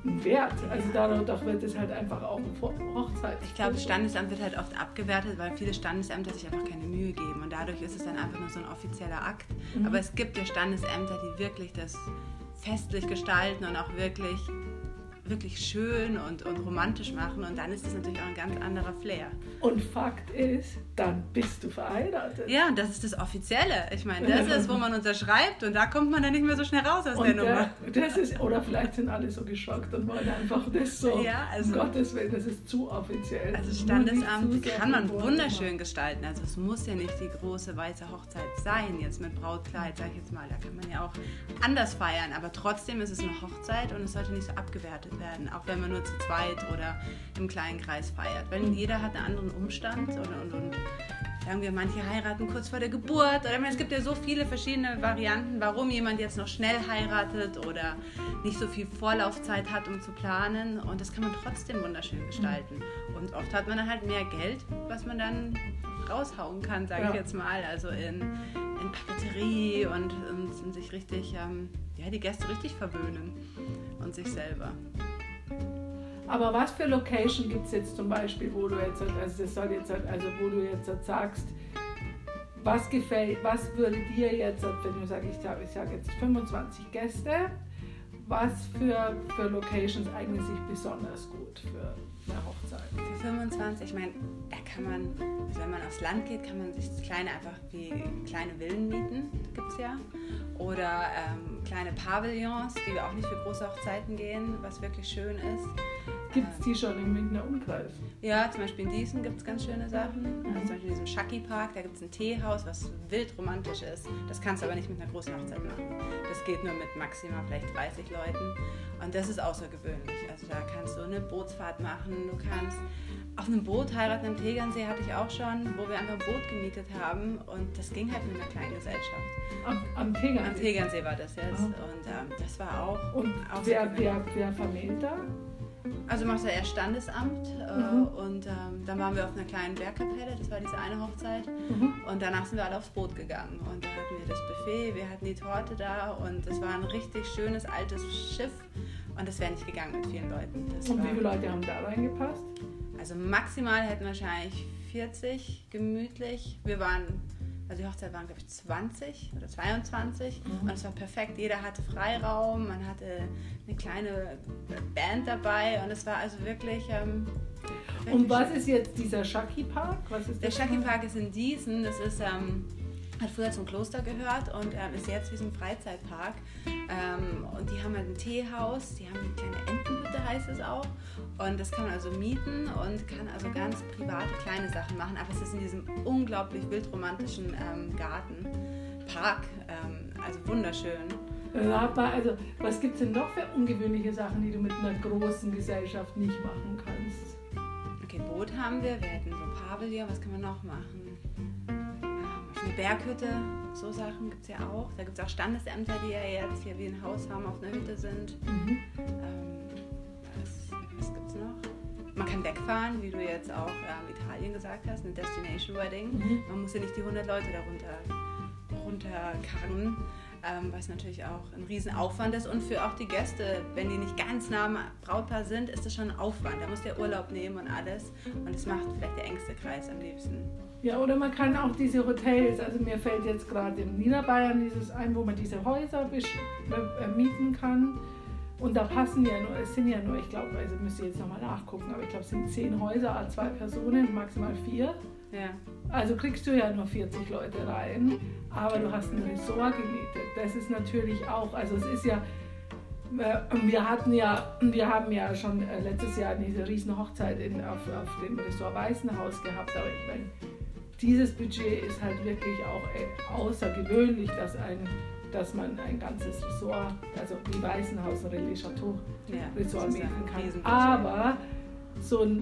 Wert. 0.04 0.54
Also 0.70 0.88
dadurch 0.94 1.46
wird 1.46 1.64
es 1.64 1.78
halt 1.78 1.92
einfach 1.92 2.22
auch 2.24 2.38
ein 2.38 2.56
Ho- 2.62 2.74
Hochzeit. 2.96 3.38
Ich 3.44 3.54
glaube, 3.56 3.74
das 3.74 3.84
Standesamt 3.84 4.30
wird 4.30 4.42
halt 4.42 4.58
oft 4.58 4.80
abgewertet, 4.80 5.38
weil 5.38 5.56
viele 5.58 5.74
Standesämter 5.74 6.34
sich 6.34 6.46
einfach 6.46 6.64
keine 6.70 6.86
Mühe 6.86 7.12
geben 7.12 7.42
und 7.44 7.52
dadurch 7.52 7.82
ist 7.82 7.96
es 7.98 8.06
dann 8.06 8.18
einfach 8.18 8.40
nur 8.40 8.50
so 8.50 8.60
ein 8.60 8.66
offizieller 8.72 9.22
Akt. 9.22 9.46
Mhm. 9.76 9.86
Aber 9.86 10.00
es 10.00 10.14
gibt 10.16 10.38
ja 10.38 10.46
Standesämter, 10.46 11.20
die 11.22 11.44
wirklich 11.44 11.74
das 11.74 11.98
festlich 12.62 13.06
gestalten 13.08 13.66
und 13.66 13.76
auch 13.76 13.94
wirklich, 13.98 14.40
wirklich 15.30 15.60
schön 15.60 16.18
und, 16.18 16.44
und 16.44 16.58
romantisch 16.60 17.12
machen 17.14 17.44
und 17.44 17.58
dann 17.58 17.72
ist 17.72 17.86
das 17.86 17.94
natürlich 17.94 18.20
auch 18.20 18.26
ein 18.28 18.36
ganz 18.36 18.56
anderer 18.64 18.94
Flair. 19.02 19.28
Und 19.60 19.82
Fakt 19.82 20.30
ist, 20.32 20.78
dann 20.96 21.24
bist 21.34 21.64
du 21.64 21.70
verheiratet. 21.70 22.50
Ja, 22.50 22.68
und 22.68 22.78
das 22.78 22.90
ist 22.90 23.04
das 23.04 23.18
Offizielle. 23.20 23.88
Ich 23.94 24.06
meine, 24.06 24.28
das 24.28 24.48
ist, 24.48 24.70
wo 24.70 24.74
man 24.74 24.94
unterschreibt 24.94 25.64
und 25.64 25.74
da 25.74 25.86
kommt 25.88 26.12
man 26.12 26.24
dann 26.24 26.32
nicht 26.34 26.44
mehr 26.46 26.56
so 26.56 26.64
schnell 26.64 26.86
raus 26.86 27.06
aus 27.08 27.16
der 27.16 27.32
Und 27.32 27.36
Nummer. 27.38 27.70
der, 27.94 28.02
das 28.04 28.18
ist, 28.18 28.40
oder 28.40 28.62
vielleicht 28.62 28.96
sind 28.96 29.10
alle 29.10 29.30
so 29.32 29.44
geschockt 29.44 29.94
und 29.94 30.08
wollen 30.08 30.28
einfach 30.30 30.64
das 30.72 31.00
so. 31.00 31.22
Ja, 31.22 31.48
also- 31.52 31.74
um 31.74 31.80
Gottes 31.80 32.14
Willen, 32.16 32.32
das 32.32 32.46
ist 32.46 32.68
zu 32.68 32.90
offiziell. 32.92 33.56
Also 33.56 33.74
Standesamt 33.74 34.64
kann 34.64 34.92
man 34.92 35.10
wunderschön 35.10 35.78
gestalten. 35.78 36.26
Also 36.26 36.44
es 36.44 36.58
muss 36.58 36.86
ja 36.88 36.96
nicht 36.96 37.14
die 37.20 37.30
große 37.40 37.76
weiße 37.76 38.10
Hochzeit 38.12 38.44
sein, 38.64 39.00
jetzt 39.00 39.22
mit 39.22 39.36
Brautkleid, 39.36 39.98
sag 39.98 40.08
ich 40.12 40.18
jetzt 40.18 40.32
mal. 40.32 40.48
Da 40.50 40.56
kann 40.56 40.76
man 40.76 40.90
ja 40.90 41.06
auch 41.06 41.14
anders 41.64 41.94
feiern. 41.94 42.32
Aber 42.36 42.52
trotzdem 42.52 43.02
ist 43.02 43.12
es 43.12 43.20
eine 43.20 43.32
Hochzeit 43.42 43.92
und 43.94 44.04
es 44.04 44.14
sollte 44.14 44.32
nicht 44.34 44.44
so 44.48 44.52
abgewertet 44.54 45.17
werden, 45.20 45.50
auch 45.50 45.66
wenn 45.66 45.82
man 45.82 45.92
nur 45.92 46.04
zu 46.04 46.14
zweit 46.20 46.58
oder 46.74 47.00
im 47.38 47.48
kleinen 47.48 47.80
Kreis 47.80 48.12
feiert. 48.12 48.50
Weil 48.50 48.64
jeder 48.70 49.02
hat 49.02 49.16
einen 49.16 49.26
anderen 49.26 49.52
Umstand 49.52 50.10
und, 50.10 50.18
und, 50.28 50.54
und 50.54 50.76
sagen 51.46 51.62
wir, 51.62 51.72
manche 51.72 52.08
heiraten 52.10 52.48
kurz 52.48 52.68
vor 52.70 52.80
der 52.80 52.90
Geburt. 52.90 53.42
Oder 53.42 53.60
es 53.70 53.78
gibt 53.78 53.92
ja 53.92 54.02
so 54.02 54.16
viele 54.16 54.46
verschiedene 54.46 55.02
Varianten, 55.02 55.60
warum 55.62 55.90
jemand 55.90 56.20
jetzt 56.20 56.38
noch 56.38 56.48
schnell 56.48 56.76
heiratet 56.90 57.66
oder 57.66 57.96
nicht 58.44 58.58
so 58.60 58.68
viel 58.68 58.86
Vorlaufzeit 58.88 59.70
hat, 59.72 59.88
um 59.88 60.02
zu 60.02 60.12
planen. 60.12 60.80
Und 60.80 61.00
das 61.00 61.14
kann 61.14 61.24
man 61.24 61.34
trotzdem 61.44 61.82
wunderschön 61.82 62.26
gestalten. 62.28 62.82
Und 63.18 63.34
oft 63.34 63.54
hat 63.54 63.68
man 63.68 63.78
dann 63.78 63.90
halt 63.90 64.06
mehr 64.06 64.26
Geld, 64.26 64.60
was 64.90 65.06
man 65.06 65.18
dann 65.20 65.58
raushauen 66.10 66.62
kann, 66.62 66.88
sage 66.88 67.04
Ja. 67.04 67.10
ich 67.10 67.16
jetzt 67.16 67.34
mal. 67.34 67.64
Also 67.70 67.90
in, 67.90 68.22
in 68.82 68.92
Papeterie 68.92 69.86
und, 69.86 70.14
und, 70.30 70.52
und 70.64 70.74
sich 70.74 70.92
richtig, 70.92 71.34
ähm, 71.34 71.70
ja, 71.98 72.10
die 72.10 72.20
Gäste 72.20 72.48
richtig 72.50 72.74
verwöhnen 72.76 73.34
und 74.00 74.14
sich 74.16 74.28
selber. 74.28 74.72
Aber 76.28 76.54
was 76.54 76.72
für 76.72 76.86
Location 76.86 77.50
gibt 77.50 77.66
es 77.66 77.72
jetzt 77.72 77.96
zum 77.96 78.10
Beispiel, 78.10 78.54
wo 78.54 78.68
du 78.68 78.76
jetzt, 78.76 79.02
also 79.02 79.44
das 79.44 79.54
soll 79.54 79.72
jetzt, 79.72 79.90
also 79.92 80.28
wo 80.42 80.50
du 80.50 80.62
jetzt 80.62 80.90
sagst, 81.06 81.48
was 82.64 82.90
gefällt, 82.90 83.42
was 83.44 83.74
würde 83.78 83.98
dir 84.16 84.36
jetzt, 84.36 84.64
wenn 84.64 85.00
du 85.00 85.08
sagst, 85.08 85.30
ich 85.30 85.38
sage 85.38 85.66
sag 85.66 85.92
jetzt 85.92 86.12
25 86.20 86.92
Gäste, 86.92 87.50
was 88.28 88.52
für, 88.78 89.16
für 89.38 89.48
Locations 89.48 90.08
eignen 90.14 90.46
sich 90.46 90.60
besonders 90.70 91.30
gut 91.30 91.60
für 91.60 91.96
eine 92.30 92.46
Hochzeit? 92.46 92.82
Für 92.94 93.28
25, 93.28 93.88
ich 93.88 93.94
meine, 93.94 94.12
da 94.50 94.58
kann 94.70 94.84
man, 94.84 95.48
also 95.48 95.62
wenn 95.62 95.72
man 95.72 95.82
aufs 95.88 96.02
Land 96.02 96.26
geht, 96.28 96.44
kann 96.44 96.58
man 96.58 96.74
sich 96.74 96.90
kleine 97.04 97.30
einfach 97.30 97.58
wie 97.72 98.04
kleine 98.26 98.54
Villen 98.58 98.90
mieten, 98.90 99.32
gibt 99.54 99.72
es 99.72 99.78
ja. 99.78 99.96
Oder 100.58 101.04
ähm, 101.16 101.64
kleine 101.64 101.94
Pavillons, 101.94 102.74
die 102.74 103.00
auch 103.00 103.14
nicht 103.14 103.28
für 103.28 103.38
große 103.46 103.66
Hochzeiten 103.66 104.18
gehen, 104.18 104.56
was 104.62 104.82
wirklich 104.82 105.08
schön 105.08 105.38
ist. 105.38 105.70
Gibt 106.34 106.48
es 106.52 106.66
die 106.66 106.76
schon 106.76 106.98
im 106.98 107.14
Münchner 107.14 107.44
Umkreis? 107.44 107.92
Ja, 108.22 108.50
zum 108.52 108.62
Beispiel 108.62 108.86
in 108.86 108.92
Diesen 108.92 109.24
gibt 109.24 109.38
es 109.38 109.46
ganz 109.46 109.66
schöne 109.66 109.88
Sachen. 109.88 110.26
Also 110.46 110.60
zum 110.60 110.68
Beispiel 110.70 110.90
in 110.90 110.90
diesem 110.90 111.08
Shaki 111.08 111.40
Park, 111.40 111.72
da 111.74 111.82
gibt 111.82 111.96
es 111.96 112.02
ein 112.02 112.12
Teehaus, 112.12 112.66
was 112.66 112.92
wild 113.10 113.34
romantisch 113.38 113.82
ist. 113.82 114.08
Das 114.28 114.42
kannst 114.42 114.62
du 114.62 114.68
aber 114.68 114.76
nicht 114.76 114.90
mit 114.90 115.00
einer 115.02 115.10
großen 115.12 115.34
Hochzeit 115.34 115.64
machen. 115.64 115.86
Das 116.28 116.44
geht 116.46 116.64
nur 116.64 116.74
mit 116.74 116.96
maximal 116.98 117.44
vielleicht 117.48 117.74
30 117.76 118.10
Leuten. 118.10 118.54
Und 119.04 119.16
das 119.16 119.30
ist 119.30 119.42
außergewöhnlich. 119.42 120.30
Also 120.30 120.48
da 120.48 120.62
kannst 120.76 120.98
du 120.98 121.04
eine 121.04 121.22
Bootsfahrt 121.22 121.80
machen, 121.80 122.14
du 122.32 122.38
kannst 122.38 122.78
auf 123.38 123.46
einem 123.46 123.64
Boot 123.64 123.94
heiraten. 123.94 124.26
Im 124.26 124.38
Tegernsee 124.38 124.86
hatte 124.86 125.02
ich 125.02 125.14
auch 125.14 125.30
schon, 125.30 125.74
wo 125.78 125.88
wir 125.88 125.98
einfach 125.98 126.14
ein 126.14 126.20
Boot 126.20 126.50
gemietet 126.50 126.88
haben. 127.00 127.38
Und 127.46 127.78
das 127.78 127.92
ging 127.94 128.12
halt 128.12 128.26
mit 128.26 128.42
einer 128.42 128.50
kleinen 128.50 128.74
Gesellschaft. 128.74 129.24
Am, 129.66 129.84
am 129.96 130.14
Tegernsee. 130.14 130.50
Am 130.50 130.56
Tegernsee 130.56 131.04
war 131.04 131.16
das 131.16 131.36
jetzt. 131.36 131.62
Ah. 131.62 131.66
Und 131.66 132.08
ähm, 132.08 132.36
das 132.38 132.60
war 132.60 132.84
auch 132.84 133.14
Und 133.14 133.34
wer, 133.64 133.92
wer, 133.96 134.26
wer 134.34 134.52
vermählt 134.52 135.02
da? 135.02 135.18
Also 136.08 136.26
machst 136.26 136.46
du 136.46 136.50
erst 136.50 136.72
Standesamt 136.72 137.48
äh, 137.48 137.78
Mhm. 137.78 138.08
und 138.16 138.46
ähm, 138.48 138.84
dann 138.86 138.98
waren 139.00 139.16
wir 139.16 139.26
auf 139.26 139.34
einer 139.36 139.44
kleinen 139.46 139.76
Bergkapelle, 139.76 140.36
das 140.38 140.50
war 140.50 140.60
diese 140.60 140.78
eine 140.78 141.00
Hochzeit. 141.02 141.46
Mhm. 141.48 141.94
Und 142.10 142.22
danach 142.22 142.46
sind 142.46 142.58
wir 142.58 142.66
alle 142.66 142.78
aufs 142.78 142.90
Boot 142.90 143.16
gegangen 143.16 143.60
und 143.72 143.84
da 143.84 143.90
hatten 143.90 144.18
wir 144.20 144.28
das 144.28 144.40
Buffet, 144.48 144.96
wir 144.96 145.10
hatten 145.10 145.26
die 145.26 145.36
Torte 145.36 145.76
da 145.76 146.12
und 146.12 146.46
es 146.48 146.60
war 146.62 146.74
ein 146.76 146.84
richtig 146.86 147.26
schönes 147.28 147.66
altes 147.66 148.02
Schiff 148.36 148.52
und 149.18 149.28
das 149.28 149.40
wäre 149.40 149.52
nicht 149.52 149.66
gegangen 149.66 149.94
mit 150.00 150.08
vielen 150.08 150.30
Leuten. 150.30 150.66
Das 150.76 150.90
Und 150.90 151.04
wie 151.04 151.08
viele 151.10 151.22
Leute 151.22 151.52
haben 151.52 151.62
da 151.62 151.80
reingepasst? 151.86 152.44
Also 153.00 153.16
maximal 153.16 153.82
hätten 153.82 154.06
wahrscheinlich 154.06 154.66
40 154.92 155.66
gemütlich. 155.70 156.58
Wir 156.64 156.80
waren, 156.80 157.04
also 157.70 157.82
die 157.84 157.88
Hochzeit 157.88 158.14
waren 158.14 158.26
glaube 158.28 158.40
ich 158.40 158.48
20 158.48 159.32
oder 159.36 159.48
22 159.48 160.42
Mhm. 160.46 160.62
und 160.70 160.72
es 160.72 160.84
war 160.84 160.92
perfekt. 160.92 161.38
Jeder 161.38 161.62
hatte 161.62 161.82
Freiraum, 161.82 162.68
man 162.68 162.86
hatte 162.88 163.28
eine 163.68 163.76
kleine 163.76 164.38
Band 164.96 165.28
dabei 165.28 165.82
und 165.84 165.92
es 165.92 166.06
war 166.06 166.18
also 166.18 166.40
wirklich. 166.46 166.84
Ähm, 166.90 167.26
wirklich 168.06 168.14
Und 168.14 168.30
was 168.30 168.48
schön. 168.50 168.58
ist 168.58 168.68
jetzt 168.68 168.98
dieser 168.98 169.24
Shaki 169.26 169.64
Park? 169.66 169.98
Was 170.10 170.28
ist 170.30 170.42
Der? 170.42 170.52
Shaki 170.52 170.78
Park 170.78 171.04
ist 171.04 171.16
in 171.18 171.32
Diesen, 171.32 171.84
das 171.84 172.00
ist, 172.00 172.22
ähm, 172.22 172.66
hat 173.22 173.30
früher 173.32 173.52
zum 173.52 173.66
Kloster 173.66 174.02
gehört 174.02 174.54
und 174.54 174.74
ähm, 174.74 174.94
ist 174.96 175.08
jetzt 175.08 175.32
wie 175.32 175.38
so 175.38 175.46
ein 175.46 175.52
Freizeitpark. 175.52 176.36
Ähm, 176.66 177.46
und 177.58 177.70
die 177.70 177.82
haben 177.82 177.96
halt 177.96 178.08
ein 178.08 178.16
Teehaus, 178.16 178.96
die 178.96 179.08
haben 179.08 179.20
eine 179.20 179.30
kleine 179.30 179.58
Entenhütte, 179.68 180.26
heißt 180.28 180.50
es 180.50 180.62
auch. 180.62 180.86
Und 181.38 181.60
das 181.60 181.72
kann 181.72 181.86
man 181.86 181.94
also 181.94 182.12
mieten 182.12 182.68
und 182.68 183.08
kann 183.08 183.28
also 183.34 183.50
ganz 183.52 183.82
private 183.96 184.30
kleine 184.44 184.70
Sachen 184.70 184.98
machen. 184.98 185.18
Aber 185.18 185.30
es 185.32 185.42
ist 185.42 185.54
in 185.54 185.60
diesem 185.60 185.84
unglaublich 186.06 186.70
wildromantischen 186.70 187.54
ähm, 187.54 187.96
Garten, 187.96 188.46
Park, 189.12 189.44
ähm, 189.68 190.12
also 190.24 190.40
wunderschön. 190.48 191.08
Rat 191.54 191.96
mal, 191.96 192.14
also, 192.14 192.38
was 192.60 192.80
gibt 192.80 192.96
es 192.96 193.00
denn 193.00 193.14
noch 193.14 193.30
für 193.30 193.46
ungewöhnliche 193.56 194.14
Sachen, 194.14 194.44
die 194.44 194.52
du 194.52 194.60
mit 194.60 194.72
einer 194.74 194.94
großen 195.00 195.52
Gesellschaft 195.56 196.16
nicht 196.18 196.38
machen 196.44 196.78
kannst? 196.84 197.38
Okay, 198.04 198.20
Boot 198.20 198.52
haben 198.56 198.84
wir, 198.84 199.02
wir 199.02 199.08
hätten 199.08 199.32
so 199.32 199.38
ein 199.38 199.54
Pavillon, 199.54 200.08
was 200.10 200.22
kann 200.22 200.34
man 200.34 200.42
noch 200.42 200.62
machen? 200.64 201.07
Berghütte, 202.78 203.28
so 203.74 203.92
Sachen 203.92 204.30
gibt 204.30 204.44
es 204.44 204.50
ja 204.50 204.60
auch. 204.60 204.92
Da 204.96 205.04
gibt 205.04 205.18
es 205.18 205.26
auch 205.26 205.30
Standesämter, 205.30 205.96
die 206.06 206.12
ja 206.12 206.24
jetzt 206.24 206.64
hier 206.64 206.78
wie 206.78 206.86
ein 206.86 207.02
Haus 207.02 207.28
haben, 207.28 207.48
auf 207.48 207.62
einer 207.62 207.72
Hütte 207.72 207.98
sind. 207.98 208.38
Mhm. 208.46 208.78
Ähm, 209.00 209.58
was 210.40 210.72
was 210.96 211.12
gibt 211.12 211.28
es 211.28 211.36
noch? 211.36 212.16
Man 212.16 212.28
kann 212.28 212.44
wegfahren, 212.44 213.02
wie 213.02 213.10
du 213.10 213.20
jetzt 213.20 213.52
auch 213.52 213.68
ähm, 213.68 214.16
Italien 214.16 214.54
gesagt 214.54 214.88
hast, 214.88 215.04
eine 215.04 215.14
Destination 215.14 215.76
Wedding. 215.76 216.20
Mhm. 216.20 216.44
Man 216.50 216.62
muss 216.62 216.74
ja 216.76 216.82
nicht 216.82 216.96
die 216.96 217.02
100 217.02 217.26
Leute 217.26 217.48
darunter 217.52 217.98
runterkarren, 218.86 219.98
ähm, 220.44 220.72
was 220.72 220.88
natürlich 220.88 221.24
auch 221.26 221.52
ein 221.56 221.64
Riesenaufwand 221.64 222.36
ist. 222.36 222.46
Und 222.46 222.62
für 222.62 222.86
auch 222.86 222.96
die 222.96 223.08
Gäste, 223.08 223.66
wenn 223.74 223.90
die 223.90 223.98
nicht 223.98 224.16
ganz 224.18 224.52
nah 224.52 224.66
am 224.66 224.78
Brautpaar 225.02 225.46
sind, 225.46 225.70
ist 225.70 225.84
das 225.84 225.96
schon 225.96 226.12
ein 226.12 226.20
Aufwand. 226.20 226.62
Da 226.62 226.68
muss 226.68 226.84
der 226.84 227.00
Urlaub 227.00 227.32
nehmen 227.32 227.58
und 227.58 227.68
alles. 227.68 228.12
Und 228.46 228.54
das 228.54 228.68
macht 228.68 228.84
vielleicht 228.96 229.18
der 229.18 229.26
engste 229.26 229.56
Kreis 229.56 229.90
am 229.90 230.00
liebsten. 230.00 230.46
Ja, 230.88 231.00
oder 231.00 231.18
man 231.18 231.32
kann 231.32 231.54
auch 231.58 231.76
diese 231.76 232.08
Hotels, 232.08 232.62
also 232.62 232.80
mir 232.80 232.98
fällt 232.98 233.26
jetzt 233.26 233.50
gerade 233.50 233.82
im 233.82 233.98
Niederbayern 233.98 234.62
dieses 234.62 234.90
ein, 234.90 235.14
wo 235.14 235.22
man 235.22 235.36
diese 235.36 235.62
Häuser 235.66 236.10
äh, 236.14 237.08
mieten 237.08 237.52
kann. 237.52 238.00
Und 238.58 238.74
da 238.74 238.86
passen 238.86 239.26
ja 239.26 239.34
nur, 239.42 239.50
es 239.62 239.76
sind 239.76 239.90
ja 239.90 240.02
nur, 240.02 240.18
ich 240.18 240.30
glaube, 240.30 240.48
also 240.58 240.76
müsste 240.82 241.02
ich 241.02 241.08
jetzt 241.10 241.20
nochmal 241.20 241.42
nachgucken, 241.42 241.94
aber 241.94 242.04
ich 242.04 242.08
glaube, 242.08 242.24
es 242.24 242.30
sind 242.30 242.50
zehn 242.50 242.82
Häuser, 242.82 243.20
a 243.20 243.28
zwei 243.28 243.50
Personen, 243.50 244.16
maximal 244.16 244.56
vier. 244.64 244.96
Ja. 245.34 245.50
Also 245.90 246.16
kriegst 246.16 246.48
du 246.48 246.58
ja 246.58 246.72
nur 246.72 246.88
40 246.88 247.30
Leute 247.32 247.68
rein, 247.68 248.18
aber 248.50 248.80
du 248.80 248.90
hast 248.90 249.12
ein 249.12 249.22
Ressort 249.24 249.74
gemietet. 249.76 250.32
Das 250.42 250.56
ist 250.56 250.70
natürlich 250.70 251.28
auch, 251.28 251.54
also 251.54 251.76
es 251.76 251.86
ist 251.86 252.06
ja, 252.06 252.22
äh, 253.18 253.40
wir 253.62 253.90
hatten 253.90 254.14
ja, 254.14 254.58
wir 254.62 254.88
haben 254.88 255.12
ja 255.12 255.36
schon 255.36 255.68
äh, 255.68 255.82
letztes 255.82 256.16
Jahr 256.16 256.36
diese 256.36 256.66
riesen 256.66 256.98
Hochzeit 256.98 257.42
in, 257.42 257.60
auf, 257.60 257.82
auf 257.94 258.26
dem 258.26 258.40
Ressort 258.40 258.74
Weißenhaus 258.74 259.44
gehabt, 259.44 259.76
aber 259.76 259.88
ich 259.88 260.08
meine, 260.08 260.57
dieses 261.02 261.32
Budget 261.32 261.84
ist 261.86 262.02
halt 262.02 262.24
wirklich 262.26 262.58
auch 262.66 263.38
außergewöhnlich, 263.40 264.30
dass 264.32 264.56
ein 264.58 264.80
dass 265.32 265.54
man 265.54 265.78
ein 265.80 266.00
ganzes 266.00 266.42
Ressort, 266.44 266.94
also 267.20 267.36
wie 267.52 267.62
Waisenhaus 267.62 268.24
oder 268.24 268.40
Le 268.40 268.54
Chateau 268.54 268.98
Ja, 269.28 269.40
Ressort 269.58 269.94
ein 269.94 270.64
kann. 270.64 270.64
Aber 270.64 271.38
so 272.00 272.22
ein, 272.24 272.42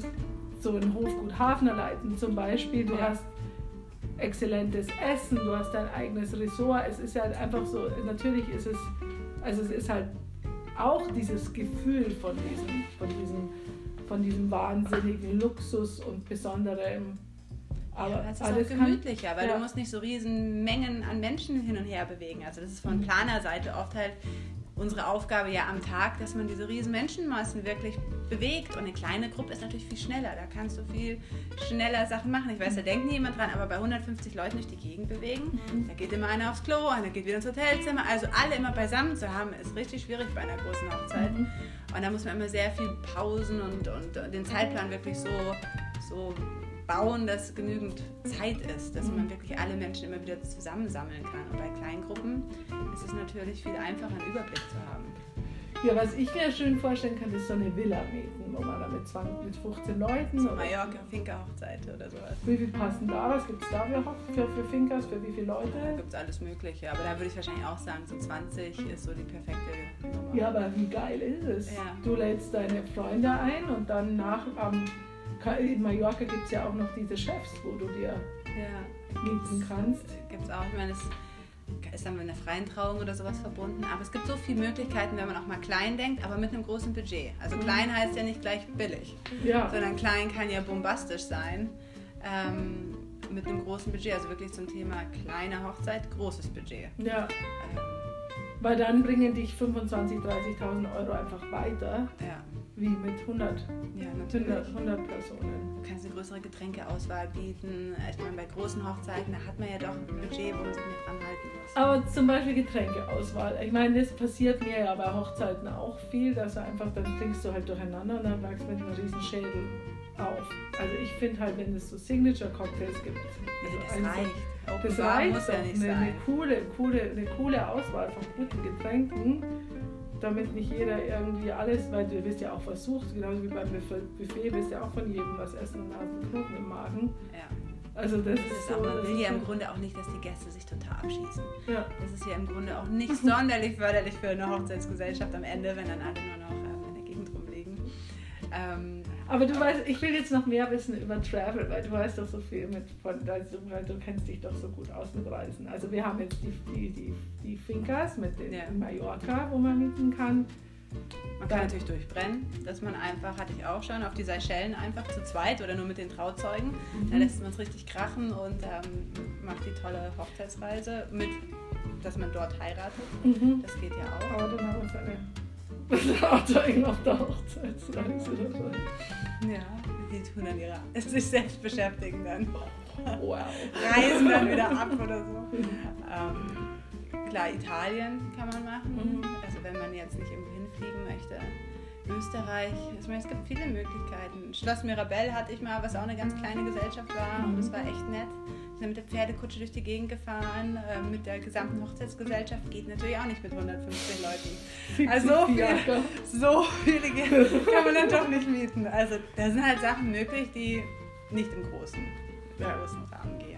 so 0.62 0.76
ein 0.78 0.94
Hofgut 0.94 1.38
Hafnerleiten 1.38 2.16
zum 2.16 2.36
Beispiel, 2.36 2.86
du 2.86 2.94
Ja. 2.94 3.10
hast 3.10 3.24
exzellentes 4.18 4.88
Essen, 5.04 5.38
du 5.38 5.58
hast 5.58 5.72
dein 5.74 5.90
eigenes 5.90 6.38
Ressort. 6.40 6.84
Es 6.88 7.00
ist 7.00 7.20
halt 7.20 7.36
einfach 7.36 7.66
so, 7.66 7.90
natürlich 8.06 8.48
ist 8.50 8.68
es, 8.68 8.78
also 9.42 9.64
es 9.64 9.72
ist 9.72 9.90
halt 9.90 10.08
auch 10.78 11.10
dieses 11.12 11.52
Gefühl 11.52 12.12
von 12.12 12.36
diesem, 12.38 12.84
von 13.00 13.08
diesem, 13.10 13.50
von 14.08 14.22
diesem 14.22 14.52
wahnsinnigen 14.52 15.40
Luxus 15.40 16.00
und 16.02 16.24
Besonderem. 16.30 17.18
Aber 17.96 18.10
ja, 18.10 18.26
es 18.30 18.40
ist 18.40 18.46
auch 18.46 18.48
kann, 18.68 18.68
gemütlicher, 18.68 19.36
weil 19.38 19.48
ja. 19.48 19.54
du 19.56 19.60
musst 19.60 19.76
nicht 19.76 19.90
so 19.90 20.00
riesen 20.00 20.64
Mengen 20.64 21.04
an 21.04 21.20
Menschen 21.20 21.62
hin 21.62 21.78
und 21.78 21.86
her 21.86 22.06
bewegen. 22.06 22.44
Also 22.46 22.62
das 22.62 22.72
ist 22.72 22.80
von 22.82 22.98
Mhm. 22.98 23.02
Planerseite 23.04 23.74
oft 23.74 23.96
halt 23.96 24.14
unsere 24.76 25.08
Aufgabe 25.08 25.50
ja 25.52 25.70
am 25.70 25.82
Tag, 25.82 26.20
dass 26.20 26.36
man 26.36 26.50
diese 26.50 26.68
riesen 26.68 26.92
Menschenmassen 26.92 27.64
wirklich 27.64 27.96
bewegt. 28.30 28.74
Und 28.74 28.80
eine 28.80 28.92
kleine 28.92 29.30
Gruppe 29.30 29.54
ist 29.54 29.62
natürlich 29.62 29.86
viel 29.86 29.98
schneller. 29.98 30.32
Da 30.36 30.46
kannst 30.54 30.78
du 30.78 30.84
viel 30.92 31.22
schneller 31.70 32.06
Sachen 32.08 32.30
machen. 32.30 32.50
Ich 32.50 32.60
weiß, 32.60 32.76
da 32.76 32.82
denkt 32.82 33.10
niemand 33.10 33.38
dran, 33.38 33.52
aber 33.54 33.68
bei 33.68 33.76
150 33.76 34.36
Leuten 34.36 34.56
durch 34.58 34.68
die 34.68 34.76
Gegend 34.76 35.08
bewegen, 35.08 35.62
Mhm. 35.72 35.88
da 35.88 35.94
geht 35.94 36.12
immer 36.12 36.28
einer 36.28 36.52
aufs 36.52 36.62
Klo, 36.64 36.90
einer 36.90 37.08
geht 37.10 37.26
wieder 37.26 37.38
ins 37.38 37.46
Hotelzimmer. 37.46 38.04
Also 38.10 38.28
alle 38.44 38.56
immer 38.56 38.74
beisammen 38.74 39.16
zu 39.16 39.34
haben, 39.34 39.52
ist 39.54 39.74
richtig 39.78 40.04
schwierig 40.04 40.28
bei 40.36 40.42
einer 40.42 40.58
großen 40.58 40.92
Hochzeit. 40.92 41.32
Mhm. 41.32 41.48
Und 41.96 42.02
da 42.04 42.12
muss 42.12 42.26
man 42.26 42.36
immer 42.36 42.50
sehr 42.50 42.70
viel 42.72 42.98
Pausen 43.16 43.62
und, 43.62 43.88
und 43.88 44.34
den 44.34 44.44
Zeitplan 44.44 44.92
wirklich 44.92 45.18
so, 45.18 45.30
so 46.10 46.34
bauen, 46.88 47.26
dass 47.28 47.54
genügend 47.56 48.04
Zeit 48.24 48.58
ist, 48.76 48.96
dass 48.96 49.08
Mhm. 49.10 49.16
man 49.18 49.30
wirklich 49.30 49.58
alle 49.58 49.76
Menschen 49.76 50.06
immer 50.12 50.22
wieder 50.22 50.42
zusammensammeln 50.44 51.24
kann. 51.24 51.42
Und 51.52 51.58
bei 51.58 51.80
kleinen 51.80 52.04
Gruppen 52.08 52.44
ist 52.94 53.06
es 53.06 53.14
natürlich 53.14 53.64
viel 53.64 53.76
einfacher, 53.76 54.12
einen 54.16 54.32
Überblick 54.32 54.62
zu 54.70 54.78
haben. 54.92 55.06
Ja, 55.84 55.96
was 55.96 56.16
ich 56.16 56.34
mir 56.34 56.52
schön 56.52 56.80
vorstellen 56.80 57.20
kann, 57.20 57.32
ist 57.34 57.48
so 57.48 57.54
eine 57.54 57.76
Villa 57.76 58.00
mieten, 58.12 58.56
wo 58.56 58.62
man 58.64 58.80
da 58.80 58.88
mit, 58.88 59.08
20, 59.08 59.44
mit 59.46 59.56
15 59.58 60.00
Leuten 60.00 60.40
oder 60.40 60.56
Mallorca, 60.56 60.98
Finca-Hochzeit 61.12 61.82
oder 61.94 62.10
sowas. 62.10 62.34
Wie 62.44 62.58
viel 62.58 62.70
passen 62.70 63.08
da? 63.08 63.30
Was 63.30 63.46
gibt 63.46 63.62
es 63.62 63.70
da 63.70 63.84
für, 64.34 64.48
für, 64.48 64.64
Finkers? 64.70 65.06
Für 65.06 65.22
wie 65.22 65.32
viele 65.32 65.48
Da 65.48 65.60
Leute? 65.60 65.94
gibt 65.98 66.08
es 66.10 66.16
alles 66.16 66.42
Mögliche. 66.42 66.90
Aber 66.92 67.04
da 67.04 67.12
würde 67.18 67.26
ich 67.26 67.36
wahrscheinlich 67.36 67.66
auch 67.66 67.78
sagen, 67.78 68.04
so 68.08 68.18
20 68.18 68.90
ist 68.90 69.04
so 69.04 69.12
die 69.14 69.24
perfekte 69.24 70.08
Nummer. 70.08 70.34
Ja, 70.36 70.48
aber 70.48 70.72
wie 70.76 70.88
geil 70.88 71.20
ist 71.22 71.44
es? 71.44 71.76
Ja. 71.76 71.82
Du 72.04 72.16
lädst 72.16 72.54
deine 72.54 72.82
Freunde 72.96 73.30
ein 73.30 73.66
und 73.66 73.88
dann 73.88 74.16
nach 74.16 74.46
am 74.56 74.86
in 75.54 75.82
Mallorca 75.82 76.24
gibt 76.26 76.46
es 76.46 76.52
ja 76.52 76.68
auch 76.68 76.74
noch 76.74 76.88
diese 76.96 77.16
Chefs, 77.18 77.52
wo 77.64 77.72
du 77.78 77.88
dir 77.94 78.14
ja. 78.46 79.22
mieten 79.24 79.66
kannst. 79.68 80.06
Gibt 80.30 80.44
es 80.44 80.50
auch. 80.50 80.66
Ich 80.72 80.78
meine, 80.78 80.92
es 80.92 81.00
ist 81.94 82.06
dann 82.06 82.14
mit 82.18 82.24
einer 82.24 82.36
freien 82.36 82.66
Trauung 82.66 82.98
oder 83.00 83.14
sowas 83.16 83.40
verbunden. 83.40 83.84
Aber 83.92 84.02
es 84.02 84.12
gibt 84.12 84.28
so 84.28 84.36
viele 84.36 84.62
Möglichkeiten, 84.68 85.18
wenn 85.18 85.28
man 85.28 85.36
auch 85.38 85.48
mal 85.48 85.60
klein 85.60 85.98
denkt, 85.98 86.24
aber 86.24 86.38
mit 86.38 86.54
einem 86.54 86.64
großen 86.64 86.94
Budget. 86.94 87.32
Also 87.42 87.56
Mhm. 87.58 87.62
klein 87.62 87.96
heißt 87.96 88.16
ja 88.16 88.24
nicht 88.24 88.42
gleich 88.42 88.66
billig. 88.78 89.16
Ja, 89.44 89.70
sondern 89.70 89.96
klein 89.96 90.32
kann 90.34 90.50
ja 90.50 90.62
bombastisch 90.62 91.24
sein. 91.24 91.70
Ähm, 92.24 92.96
mit 93.32 93.48
einem 93.48 93.64
großen 93.64 93.92
Budget, 93.92 94.14
also 94.14 94.30
wirklich 94.30 94.52
zum 94.52 94.68
Thema 94.68 94.98
kleine 95.24 95.64
Hochzeit, 95.64 96.10
großes 96.12 96.48
Budget. 96.48 96.90
ja. 97.00 97.28
Ähm, 97.28 97.80
Weil 98.62 98.78
dann 98.78 99.04
bringen 99.04 99.34
dich 99.34 99.54
25.000, 99.54 100.22
30.000 100.22 100.96
Euro 100.96 101.12
einfach 101.12 101.52
weiter, 101.52 102.08
ja, 102.22 102.44
wie 102.78 102.90
mit 102.90 103.20
100, 103.22 103.60
ja, 103.96 104.08
100, 104.08 104.18
natürlich. 104.18 104.68
100 104.76 105.08
Personen. 105.08 105.76
Du 105.82 105.88
kannst 105.90 106.06
eine 106.06 106.14
größere 106.14 106.42
Getränkeauswahl 106.42 107.28
bieten. 107.30 107.96
Ich 108.12 108.18
meine, 108.18 108.36
bei 108.36 108.46
großen 108.46 108.86
Hochzeiten, 108.88 109.32
da 109.34 109.38
hat 109.48 109.58
man 109.60 109.70
ja 109.70 109.78
doch 109.78 109.96
ein 109.96 110.06
Budget, 110.08 110.54
wo 110.54 110.64
man 110.64 110.74
sich 110.74 110.86
nicht 110.86 111.06
dran 111.06 111.16
halten 111.16 111.48
muss. 111.54 111.76
Aber 111.76 112.08
zum 112.08 112.28
Beispiel 112.28 112.56
Getränkeauswahl. 112.56 113.58
Ich 113.64 113.72
meine, 113.72 114.00
das 114.02 114.12
passiert 114.14 114.62
mir 114.62 114.80
ja 114.80 114.96
bei 114.96 115.14
Hochzeiten 115.14 115.68
auch 115.70 115.98
viel, 116.12 116.34
dass 116.34 116.56
du 116.56 116.62
einfach, 116.64 116.92
dann 116.94 117.06
trinkst 117.18 117.46
du 117.46 117.54
halt 117.54 117.68
durcheinander 117.70 118.18
und 118.18 118.24
dann 118.26 118.44
wachst 118.44 118.62
du 118.62 118.66
mit 118.72 118.82
einem 118.82 118.92
riesen 118.94 119.22
Schädel 119.22 119.52
auf. 120.18 120.50
Also 120.80 120.94
ich 121.02 121.12
finde 121.14 121.40
halt, 121.40 121.58
wenn 121.58 121.76
es 121.76 121.90
so 121.90 121.98
Signature-Cocktails 121.98 123.04
gibt, 123.04 123.18
Also 123.18 123.30
also 123.66 123.80
das 123.88 123.94
einfach- 123.98 124.18
reicht. 124.18 124.36
Das 124.84 125.00
reicht 125.00 125.34
muss 125.36 125.48
ja 125.48 125.62
nicht 125.62 125.76
eine, 125.76 125.94
eine, 125.96 126.06
sein. 126.08 126.14
coole, 126.26 126.62
coole, 126.76 127.02
eine 127.02 127.26
coole 127.38 127.70
Auswahl 127.70 128.10
von 128.10 128.24
guten 128.36 128.64
Getränken, 128.64 129.44
damit 130.26 130.54
nicht 130.56 130.72
jeder 130.72 131.04
irgendwie 131.06 131.52
alles, 131.52 131.92
weil 131.92 132.06
du 132.08 132.24
wirst 132.26 132.42
ja 132.42 132.52
auch 132.54 132.62
versucht, 132.62 133.14
genauso 133.14 133.44
wie 133.44 133.48
beim 133.48 133.70
Buffet, 133.70 134.02
wirst 134.54 134.72
ja 134.72 134.82
auch 134.82 134.92
von 134.92 135.12
jedem 135.12 135.38
was 135.38 135.54
essen 135.54 135.82
und 135.84 135.94
hast 135.94 136.02
einen 136.10 136.32
Knoten 136.32 136.56
im 136.58 136.68
Magen. 136.68 137.14
Ja. 137.32 137.48
Also 137.94 138.18
das, 138.18 138.36
Das 138.36 138.58
ist 138.58 138.68
so. 138.68 138.74
auch, 138.76 138.82
man 138.84 138.98
das 138.98 139.08
will 139.08 139.20
ja 139.22 139.30
im 139.30 139.44
Grunde 139.44 139.72
auch 139.72 139.78
nicht, 139.78 139.96
dass 139.98 140.08
die 140.12 140.20
Gäste 140.20 140.52
sich 140.52 140.66
total 140.66 140.98
abschießen. 141.04 141.44
ja. 141.68 141.86
Das 142.02 142.12
ist 142.12 142.26
ja 142.26 142.36
im 142.36 142.48
Grunde 142.48 142.78
auch 142.78 142.88
nicht 142.88 143.16
sonderlich 143.24 143.78
förderlich 143.78 144.14
für 144.16 144.30
eine 144.30 144.50
Hochzeitsgesellschaft 144.50 145.34
am 145.34 145.44
Ende, 145.44 145.76
wenn 145.76 145.86
dann 145.88 146.02
alle 146.02 146.20
nur 146.20 146.38
noch 146.46 146.52
ähm, 146.52 146.84
in 146.90 146.96
der 146.96 147.04
Gegend 147.04 147.30
rumliegen. 147.34 147.78
Ähm, 148.52 149.04
Aber 149.28 149.46
du 149.46 149.60
weißt, 149.60 149.82
ich 149.88 150.02
will 150.02 150.14
jetzt 150.14 150.32
noch 150.32 150.46
mehr 150.46 150.70
wissen 150.70 151.00
über 151.02 151.22
Travel, 151.22 151.68
weil 151.70 151.82
du 151.82 151.92
weißt 151.92 152.18
doch 152.20 152.28
so 152.28 152.40
viel 152.40 152.68
mit 152.68 152.84
von, 153.02 153.16
also, 153.28 153.58
du 153.88 154.00
kennst 154.00 154.28
dich 154.28 154.40
doch 154.40 154.56
so 154.56 154.68
gut 154.70 154.92
aus 154.92 155.14
mit 155.16 155.30
Reisen. 155.30 155.68
Also 155.68 155.92
wir 155.92 156.06
haben 156.06 156.20
jetzt 156.20 156.38
die, 156.44 156.52
die, 156.74 156.90
die, 156.90 157.14
die 157.44 157.58
Fincas 157.58 158.18
mit 158.18 158.38
den 158.40 158.54
Ja. 158.54 158.64
in 158.64 158.78
Mallorca, 158.80 159.48
wo 159.52 159.58
man 159.58 159.80
mieten 159.80 160.16
kann. 160.16 160.46
Man 161.40 161.50
kann 161.50 161.60
natürlich 161.60 161.84
durchbrennen, 161.86 162.46
dass 162.64 162.82
man 162.82 162.96
einfach, 162.96 163.38
hatte 163.38 163.52
ich 163.58 163.66
auch 163.66 163.84
schon, 163.84 164.02
auf 164.04 164.14
die 164.14 164.24
Seychellen 164.24 164.74
einfach 164.76 165.06
zu 165.10 165.22
zweit 165.24 165.62
oder 165.62 165.76
nur 165.76 165.86
mit 165.86 165.98
den 165.98 166.08
Trauzeugen. 166.10 166.74
Da 167.12 167.18
lässt 167.18 167.42
man 167.42 167.52
es 167.52 167.60
richtig 167.60 167.86
krachen 167.86 168.32
und 168.32 168.64
ähm, 168.64 169.12
macht 169.44 169.66
die 169.66 169.74
tolle 169.82 170.12
Hochzeitsreise 170.18 171.08
mit, 171.12 171.28
dass 172.04 172.18
man 172.18 172.32
dort 172.32 172.58
heiratet. 172.62 173.04
Mhm. 173.24 173.62
Das 173.62 173.74
geht 173.82 173.92
ja 173.92 174.06
auch. 174.06 174.42
Aber 174.44 174.56
dann 174.56 174.68
haben 174.68 174.82
wir 174.84 174.90
seine 174.90 175.18
Trauzeugen 175.90 176.86
auf 176.86 177.02
der 177.04 177.20
Hochzeitsreise 177.20 178.32
dabei. 178.36 178.78
Ja, 179.54 179.66
die 180.12 180.24
tun 180.24 180.46
dann 180.46 180.60
ihre, 180.60 180.80
sich 181.02 181.26
selbst 181.26 181.62
beschäftigen 181.62 182.24
dann. 182.24 182.48
Wow. 183.22 183.46
Reisen 183.96 184.30
dann 184.30 184.50
wieder 184.50 184.70
ab 184.72 184.90
oder 184.94 185.24
so. 185.24 185.46
Ähm, 186.08 187.28
klar, 187.30 187.50
Italien 187.52 188.32
kann 188.38 188.48
man 188.48 188.64
machen. 188.64 188.96
Mhm. 188.96 189.24
Also 189.46 189.58
wenn 189.64 189.74
man 189.74 189.94
jetzt 189.94 190.18
nicht 190.18 190.32
irgendwo 190.32 190.52
hinfliegen 190.54 191.04
möchte. 191.04 191.40
Österreich, 192.10 192.74
ich 193.00 193.08
meine, 193.08 193.20
es 193.20 193.28
gibt 193.28 193.48
viele 193.48 193.66
Möglichkeiten. 193.66 194.54
Schloss 194.54 194.84
Mirabell 194.84 195.32
hatte 195.32 195.52
ich 195.54 195.62
mal, 195.62 195.82
was 195.82 195.96
auch 195.96 196.04
eine 196.04 196.16
ganz 196.16 196.36
kleine 196.36 196.64
Gesellschaft 196.64 197.10
war 197.16 197.46
und 197.46 197.58
das 197.58 197.72
war 197.72 197.80
echt 197.80 198.10
nett. 198.10 198.28
Wir 198.76 198.80
sind 198.80 198.90
mit 198.90 198.98
der 198.98 199.04
Pferdekutsche 199.06 199.60
durch 199.60 199.72
die 199.72 199.82
Gegend 199.82 200.10
gefahren, 200.10 200.78
äh, 200.90 201.02
mit 201.02 201.26
der 201.26 201.40
gesamten 201.40 201.82
Hochzeitsgesellschaft. 201.82 202.70
Geht 202.70 202.88
natürlich 202.88 203.18
auch 203.18 203.26
nicht 203.26 203.42
mit 203.42 203.54
150 203.54 204.22
Leuten. 204.22 205.10
Also 205.10 205.28
so 205.28 205.46
viel, 205.46 205.56
Fiaker. 205.56 206.02
so 206.26 206.64
viele 206.84 207.66
kann 207.72 207.84
man 207.86 207.96
dann 207.96 208.10
doch 208.10 208.28
nicht 208.28 208.48
mieten. 208.50 208.86
Also 208.88 209.16
da 209.36 209.50
sind 209.50 209.66
halt 209.66 209.80
Sachen 209.80 210.12
möglich, 210.12 210.50
die 210.54 210.84
nicht 211.32 211.52
im 211.54 211.64
großen, 211.64 212.00
im 212.60 212.66
großen 212.66 213.04
Rahmen 213.06 213.40
gehen. 213.40 213.55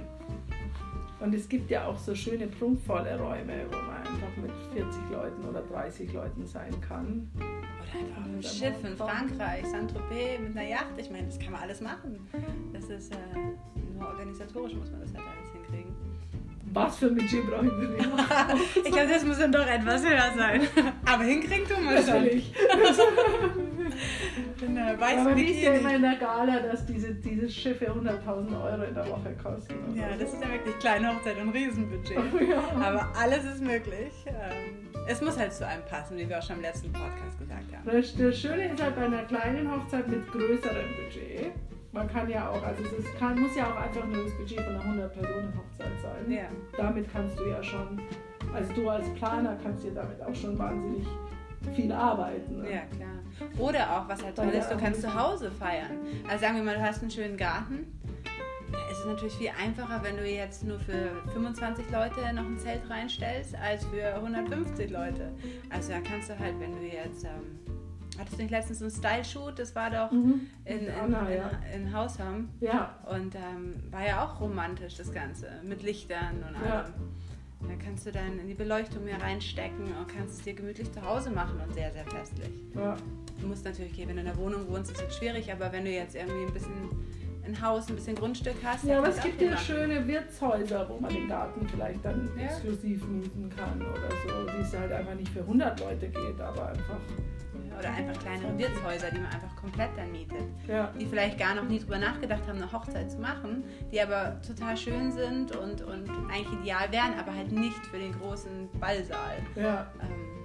Und 1.20 1.34
es 1.34 1.50
gibt 1.50 1.72
ja 1.72 1.88
auch 1.88 1.98
so 1.98 2.14
schöne, 2.14 2.48
prunkvolle 2.48 3.18
Räume, 3.20 3.66
wo 3.72 3.78
man 3.78 3.98
einfach 3.98 4.38
mit 4.40 4.52
40 4.74 5.02
Leuten 5.12 5.46
oder 5.46 5.62
30 5.62 6.14
Leuten 6.14 6.46
sein 6.46 6.80
kann. 6.82 7.30
Oder 7.36 8.00
einfach 8.00 8.26
mit 8.26 8.36
einem 8.36 8.44
Schiff 8.44 8.84
in. 8.84 8.96
Frankreich, 8.96 9.66
Saint-Tropez, 9.66 10.40
mit 10.40 10.58
einer 10.58 10.70
Yacht. 10.70 10.94
Ich 10.98 11.10
meine, 11.10 11.26
das 11.26 11.40
kann 11.40 11.54
man 11.54 11.62
alles 11.62 11.82
machen. 11.82 12.20
Das 12.72 12.86
ist 12.86 13.14
äh, 13.14 13.18
nur 13.98 14.08
organisatorisch 14.08 14.76
muss 14.76 14.92
man 14.92 15.02
das 15.02 15.14
halt 15.14 15.24
alles 15.26 15.52
hinkriegen. 15.54 15.96
Was 16.74 16.98
für 16.98 17.08
ein 17.08 17.16
Budget 17.16 17.50
brauche 17.50 17.66
ich 17.66 17.72
die 17.72 18.80
Ich 18.88 18.92
glaube, 18.92 19.10
das 19.10 19.26
muss 19.26 19.40
dann 19.40 19.52
doch 19.52 19.66
etwas 19.66 20.04
höher 20.04 20.34
sein. 20.36 20.62
Aber 21.06 21.24
hinkriegen 21.24 21.68
tun 21.68 21.84
wir 21.84 21.98
es 21.98 22.08
schon. 22.08 23.64
In 24.68 24.76
der 24.76 24.88
Aber 24.90 25.02
weißen 25.02 25.36
wie 25.36 25.46
ist 25.46 25.62
ja 25.64 25.74
immer 25.74 25.96
in 25.96 26.02
der 26.02 26.16
Gala, 26.16 26.60
dass 26.60 26.86
diese, 26.86 27.14
diese 27.16 27.50
Schiffe 27.50 27.86
100.000 27.86 28.64
Euro 28.64 28.84
in 28.84 28.94
der 28.94 29.08
Woche 29.10 29.34
kosten. 29.42 29.74
oder 29.92 30.02
Ja, 30.02 30.10
das 30.20 30.34
ist 30.34 30.42
ja 30.44 30.52
wirklich 30.52 30.78
kleine 30.80 31.16
Hochzeit 31.16 31.38
und 31.42 31.50
Riesenbudget. 31.50 32.18
ja. 32.50 32.64
Aber 32.82 33.08
alles 33.18 33.46
ist 33.46 33.62
möglich. 33.62 34.12
Ähm, 34.26 34.90
es 35.08 35.22
muss 35.22 35.40
halt 35.40 35.54
zu 35.54 35.66
einem 35.66 35.84
passen, 35.86 36.18
wie 36.18 36.28
wir 36.28 36.38
auch 36.38 36.44
schon 36.44 36.58
im 36.58 36.64
letzten 36.64 36.92
Podcast 36.92 37.40
gesagt 37.40 37.74
haben. 37.74 37.86
Das, 37.86 38.16
das 38.16 38.38
Schöne 38.38 38.74
ist 38.74 38.84
halt 38.84 38.96
bei 38.96 39.06
einer 39.06 39.24
kleinen 39.24 39.72
Hochzeit 39.72 40.08
mit 40.08 40.30
größerem 40.32 40.88
Budget. 40.98 41.52
Man 41.94 42.10
kann 42.10 42.30
ja 42.30 42.50
auch, 42.50 42.62
also 42.62 42.84
es 42.84 42.92
ist, 42.92 43.18
kann, 43.18 43.40
muss 43.40 43.56
ja 43.56 43.72
auch 43.72 43.78
einfach 43.78 44.06
nur 44.06 44.26
das 44.26 44.34
Budget 44.38 44.60
von 44.60 44.76
einer 44.76 45.08
100-Personen-Hochzeit 45.08 46.02
sein. 46.02 46.32
Ja. 46.32 46.50
Damit 46.76 47.12
kannst 47.12 47.40
du 47.40 47.46
ja 47.46 47.64
schon, 47.64 48.02
also 48.54 48.74
du 48.74 48.90
als 48.90 49.08
Planer 49.16 49.58
kannst 49.64 49.86
dir 49.86 49.94
damit 49.94 50.22
auch 50.22 50.36
schon 50.36 50.60
wahnsinnig 50.60 51.08
viel 51.76 51.92
arbeiten. 51.92 52.60
Ne? 52.62 52.72
Ja, 52.72 52.82
klar. 52.96 53.50
Oder 53.60 53.98
auch, 53.98 54.08
was 54.10 54.24
halt 54.24 54.36
toll 54.36 54.50
ist, 54.50 54.70
du 54.70 54.78
kannst 54.78 55.02
zu 55.02 55.14
Hause 55.14 55.52
feiern. 55.52 55.92
Also 56.28 56.42
sagen 56.44 56.56
wir 56.58 56.64
mal, 56.64 56.76
du 56.76 56.82
hast 56.82 57.02
einen 57.02 57.12
schönen 57.12 57.38
Garten. 57.38 58.00
Da 58.72 58.80
ist 58.92 59.00
es 59.00 59.06
natürlich 59.06 59.36
viel 59.36 59.52
einfacher, 59.64 60.02
wenn 60.04 60.18
du 60.18 60.28
jetzt 60.28 60.64
nur 60.64 60.80
für 60.80 61.12
25 61.34 61.90
Leute 61.92 62.34
noch 62.34 62.44
ein 62.46 62.58
Zelt 62.58 62.82
reinstellst, 62.90 63.56
als 63.56 63.86
für 63.86 64.16
150 64.16 64.90
Leute. 64.92 65.32
Also 65.70 65.92
da 65.94 66.00
kannst 66.02 66.30
du 66.30 66.38
halt, 66.38 66.60
wenn 66.60 66.72
du 66.74 66.82
jetzt... 66.86 67.24
Ähm, 67.24 67.60
hattest 68.20 68.38
du 68.38 68.42
nicht 68.42 68.52
letztens 68.52 68.80
so 68.80 68.86
einen 68.86 68.92
Style-Shoot? 68.94 69.60
Das 69.60 69.76
war 69.76 69.90
doch 69.92 70.12
Mhm. 70.12 70.48
in, 70.66 70.80
in, 70.80 70.92
Anna, 70.94 71.30
in, 71.30 71.38
ja. 71.38 71.52
in 71.76 71.94
Hausham. 71.94 72.50
Ja, 72.60 72.96
Und 73.10 73.36
ähm, 73.36 73.76
war 73.92 74.06
ja 74.06 74.26
auch 74.26 74.42
romantisch, 74.42 74.96
das 74.96 75.14
Ganze. 75.14 75.48
Mit 75.64 75.84
Lichtern 75.84 76.44
und 76.48 76.66
Ja. 76.68 76.86
Da 77.62 77.74
kannst 77.84 78.06
du 78.06 78.12
dann 78.12 78.40
in 78.40 78.48
die 78.48 78.54
Beleuchtung 78.54 79.04
mehr 79.04 79.22
reinstecken 79.22 79.86
und 79.86 80.08
kannst 80.08 80.36
es 80.40 80.42
dir 80.44 80.54
gemütlich 80.54 80.92
zu 80.92 81.02
Hause 81.02 81.32
machen 81.32 81.60
und 81.66 81.74
sehr, 81.74 81.92
sehr 81.92 82.06
festlich. 82.06 82.50
Ja. 82.76 82.96
Du 83.42 83.48
musst 83.48 83.66
natürlich, 83.66 83.92
okay, 83.94 84.08
wenn 84.08 84.16
du 84.16 84.22
in 84.22 84.28
der 84.28 84.38
Wohnung 84.38 84.68
wohnst, 84.70 84.92
ist 84.92 85.02
es 85.08 85.16
schwierig, 85.18 85.52
aber 85.52 85.72
wenn 85.72 85.86
du 85.86 85.92
jetzt 85.92 86.16
irgendwie 86.16 86.46
ein 86.46 86.54
bisschen 86.54 86.74
ein 87.46 87.62
Haus, 87.62 87.88
ein 87.90 87.96
bisschen 87.96 88.16
Grundstück 88.16 88.56
hast, 88.64 88.84
Ja, 88.84 88.96
dann 88.96 89.06
aber 89.06 89.14
es 89.16 89.22
gibt 89.24 89.42
ja 89.42 89.52
machen. 89.52 89.64
schöne 89.66 90.06
Wirtshäuser, 90.08 90.88
wo 90.90 91.00
man 91.00 91.14
den 91.14 91.28
Garten 91.30 91.66
vielleicht 91.68 92.04
dann 92.04 92.30
Ja. 92.38 92.44
exklusiv 92.46 93.06
mieten 93.08 93.50
kann 93.56 93.82
oder 93.82 94.10
so, 94.28 94.52
die 94.52 94.62
es 94.62 94.78
halt 94.78 94.92
einfach 94.92 95.16
nicht 95.16 95.30
für 95.30 95.40
100 95.42 95.80
Leute 95.80 96.10
geht, 96.10 96.42
aber 96.42 96.70
einfach, 96.70 96.98
Oder 97.78 97.90
einfach 97.94 98.20
kleinere 98.22 98.58
Wirtshäuser, 98.58 99.12
die 99.12 99.20
man 99.20 99.32
einfach 99.32 99.56
komplett 99.56 99.90
dann 99.96 100.12
mietet. 100.12 100.44
ja. 100.68 100.92
Die 101.00 101.06
vielleicht 101.06 101.38
gar 101.38 101.56
noch 101.56 101.64
nie 101.64 101.80
drüber 101.80 101.98
nachgedacht 101.98 102.48
haben, 102.48 102.62
eine 102.62 102.72
Hochzeit 102.72 103.12
zu 103.12 103.20
machen, 103.20 103.64
die 103.92 104.02
aber 104.02 104.42
total 104.42 104.76
schön 104.76 105.12
sind 105.12 105.56
und, 105.56 105.82
und 105.82 106.10
eigentlich 106.32 106.60
ideal 106.62 106.92
wären, 106.92 107.14
aber 107.20 107.34
halt 107.36 107.52
nicht 107.52 107.86
für 107.88 107.98
den 107.98 108.14
großen 108.20 108.70
Ballsaal. 108.80 109.38
ja. 109.56 109.92
Ähm, 110.02 110.37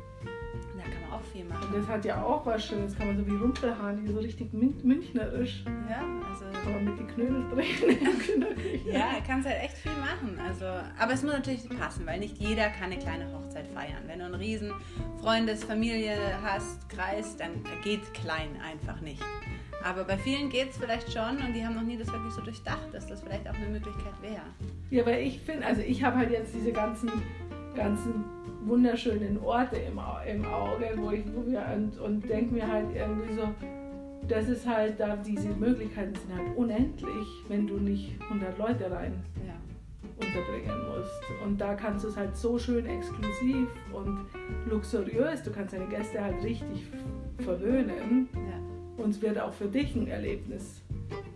kann 1.23 1.33
viel 1.33 1.43
Und 1.43 1.49
machen. 1.51 1.69
das 1.75 1.89
hat 1.89 2.05
ja 2.05 2.23
auch 2.23 2.45
was 2.47 2.65
Schönes, 2.67 2.97
kann 2.97 3.07
man 3.09 3.17
so 3.17 3.27
wie 3.27 3.37
Rumpelhahn, 3.37 4.07
so 4.07 4.19
richtig 4.19 4.53
mün 4.53 4.75
münchnerisch, 4.83 5.65
Ja, 5.89 6.03
also 6.31 6.45
kann 6.63 6.73
man 6.75 6.85
mit 6.85 6.99
die 6.99 7.13
Knödel 7.15 7.45
drehen 7.51 7.99
im 8.01 8.19
Kinderküche. 8.27 8.91
Ja, 8.91 9.09
kannst 9.27 9.49
halt 9.49 9.63
echt 9.63 9.77
viel 9.79 9.93
machen. 9.93 10.39
Also, 10.47 10.65
aber 10.99 11.13
es 11.13 11.23
muss 11.23 11.33
natürlich 11.33 11.69
passen, 11.79 12.07
weil 12.07 12.21
nicht 12.21 12.39
jeder 12.39 12.69
kann 12.71 12.91
eine 12.93 12.99
kleine 12.99 13.27
Hochzeit 13.33 13.67
feiern. 13.69 14.03
Wenn 14.07 14.19
du 14.19 14.25
einen 14.27 14.35
riesen 14.35 14.73
Freundesfamilie 15.21 16.17
hast, 16.43 16.89
Kreis, 16.89 17.37
dann 17.37 17.51
geht 17.83 18.13
klein 18.15 18.49
einfach 18.61 19.01
nicht. 19.01 19.23
Aber 19.85 20.05
bei 20.05 20.17
vielen 20.17 20.49
geht 20.51 20.71
es 20.71 20.77
vielleicht 20.77 21.13
schon 21.13 21.39
und 21.45 21.55
die 21.55 21.65
haben 21.67 21.75
noch 21.75 21.83
nie 21.83 21.97
das 21.97 22.07
wirklich 22.13 22.33
so 22.33 22.41
durchdacht, 22.43 22.93
dass 22.93 23.07
das 23.07 23.21
vielleicht 23.23 23.49
auch 23.49 23.55
eine 23.55 23.67
Möglichkeit 23.67 24.13
wäre. 24.21 24.43
Ja, 24.91 25.05
weil 25.07 25.23
ich 25.27 25.41
finde, 25.41 25.67
also 25.67 25.83
ich 25.83 26.05
habe 26.05 26.19
halt 26.19 26.31
jetzt 26.31 26.55
diese 26.55 26.71
ganzen, 26.73 27.11
ganzen 27.75 28.25
wunderschönen 28.65 29.39
Orte 29.43 29.77
im, 29.77 29.99
im 30.29 30.45
Auge, 30.45 30.93
wo 30.97 31.11
ich, 31.11 31.25
wo 31.35 31.45
wir 31.51 31.65
und, 31.75 31.99
und 31.99 32.29
denke 32.29 32.55
mir 32.55 32.71
halt 32.71 32.87
irgendwie 32.95 33.35
so, 33.35 33.49
das 34.29 34.49
ist 34.49 34.67
halt 34.67 35.01
da, 35.01 35.17
diese 35.17 35.49
Möglichkeiten 35.49 36.15
sind 36.15 36.37
halt 36.37 36.57
unendlich, 36.57 37.27
wenn 37.49 37.67
du 37.67 37.77
nicht 37.79 38.21
100 38.23 38.57
Leute 38.59 38.91
rein 38.91 39.15
Ja. 39.47 39.55
unterbringen 40.17 40.79
musst. 40.89 41.23
Und 41.45 41.61
da 41.61 41.75
kannst 41.75 42.05
du 42.05 42.09
es 42.09 42.17
halt 42.17 42.37
so 42.37 42.57
schön 42.59 42.87
exklusiv 42.87 43.69
und 43.93 44.21
luxuriös, 44.71 45.43
du 45.43 45.51
kannst 45.51 45.75
deine 45.75 45.87
Gäste 45.87 46.23
halt 46.23 46.43
richtig 46.45 46.87
verwöhnen. 47.41 48.29
ja. 48.35 49.03
Und 49.03 49.11
es 49.11 49.23
wird 49.23 49.41
auch 49.41 49.53
für 49.53 49.67
dich 49.67 49.97
ein 49.97 50.07
Erlebnis, 50.07 50.82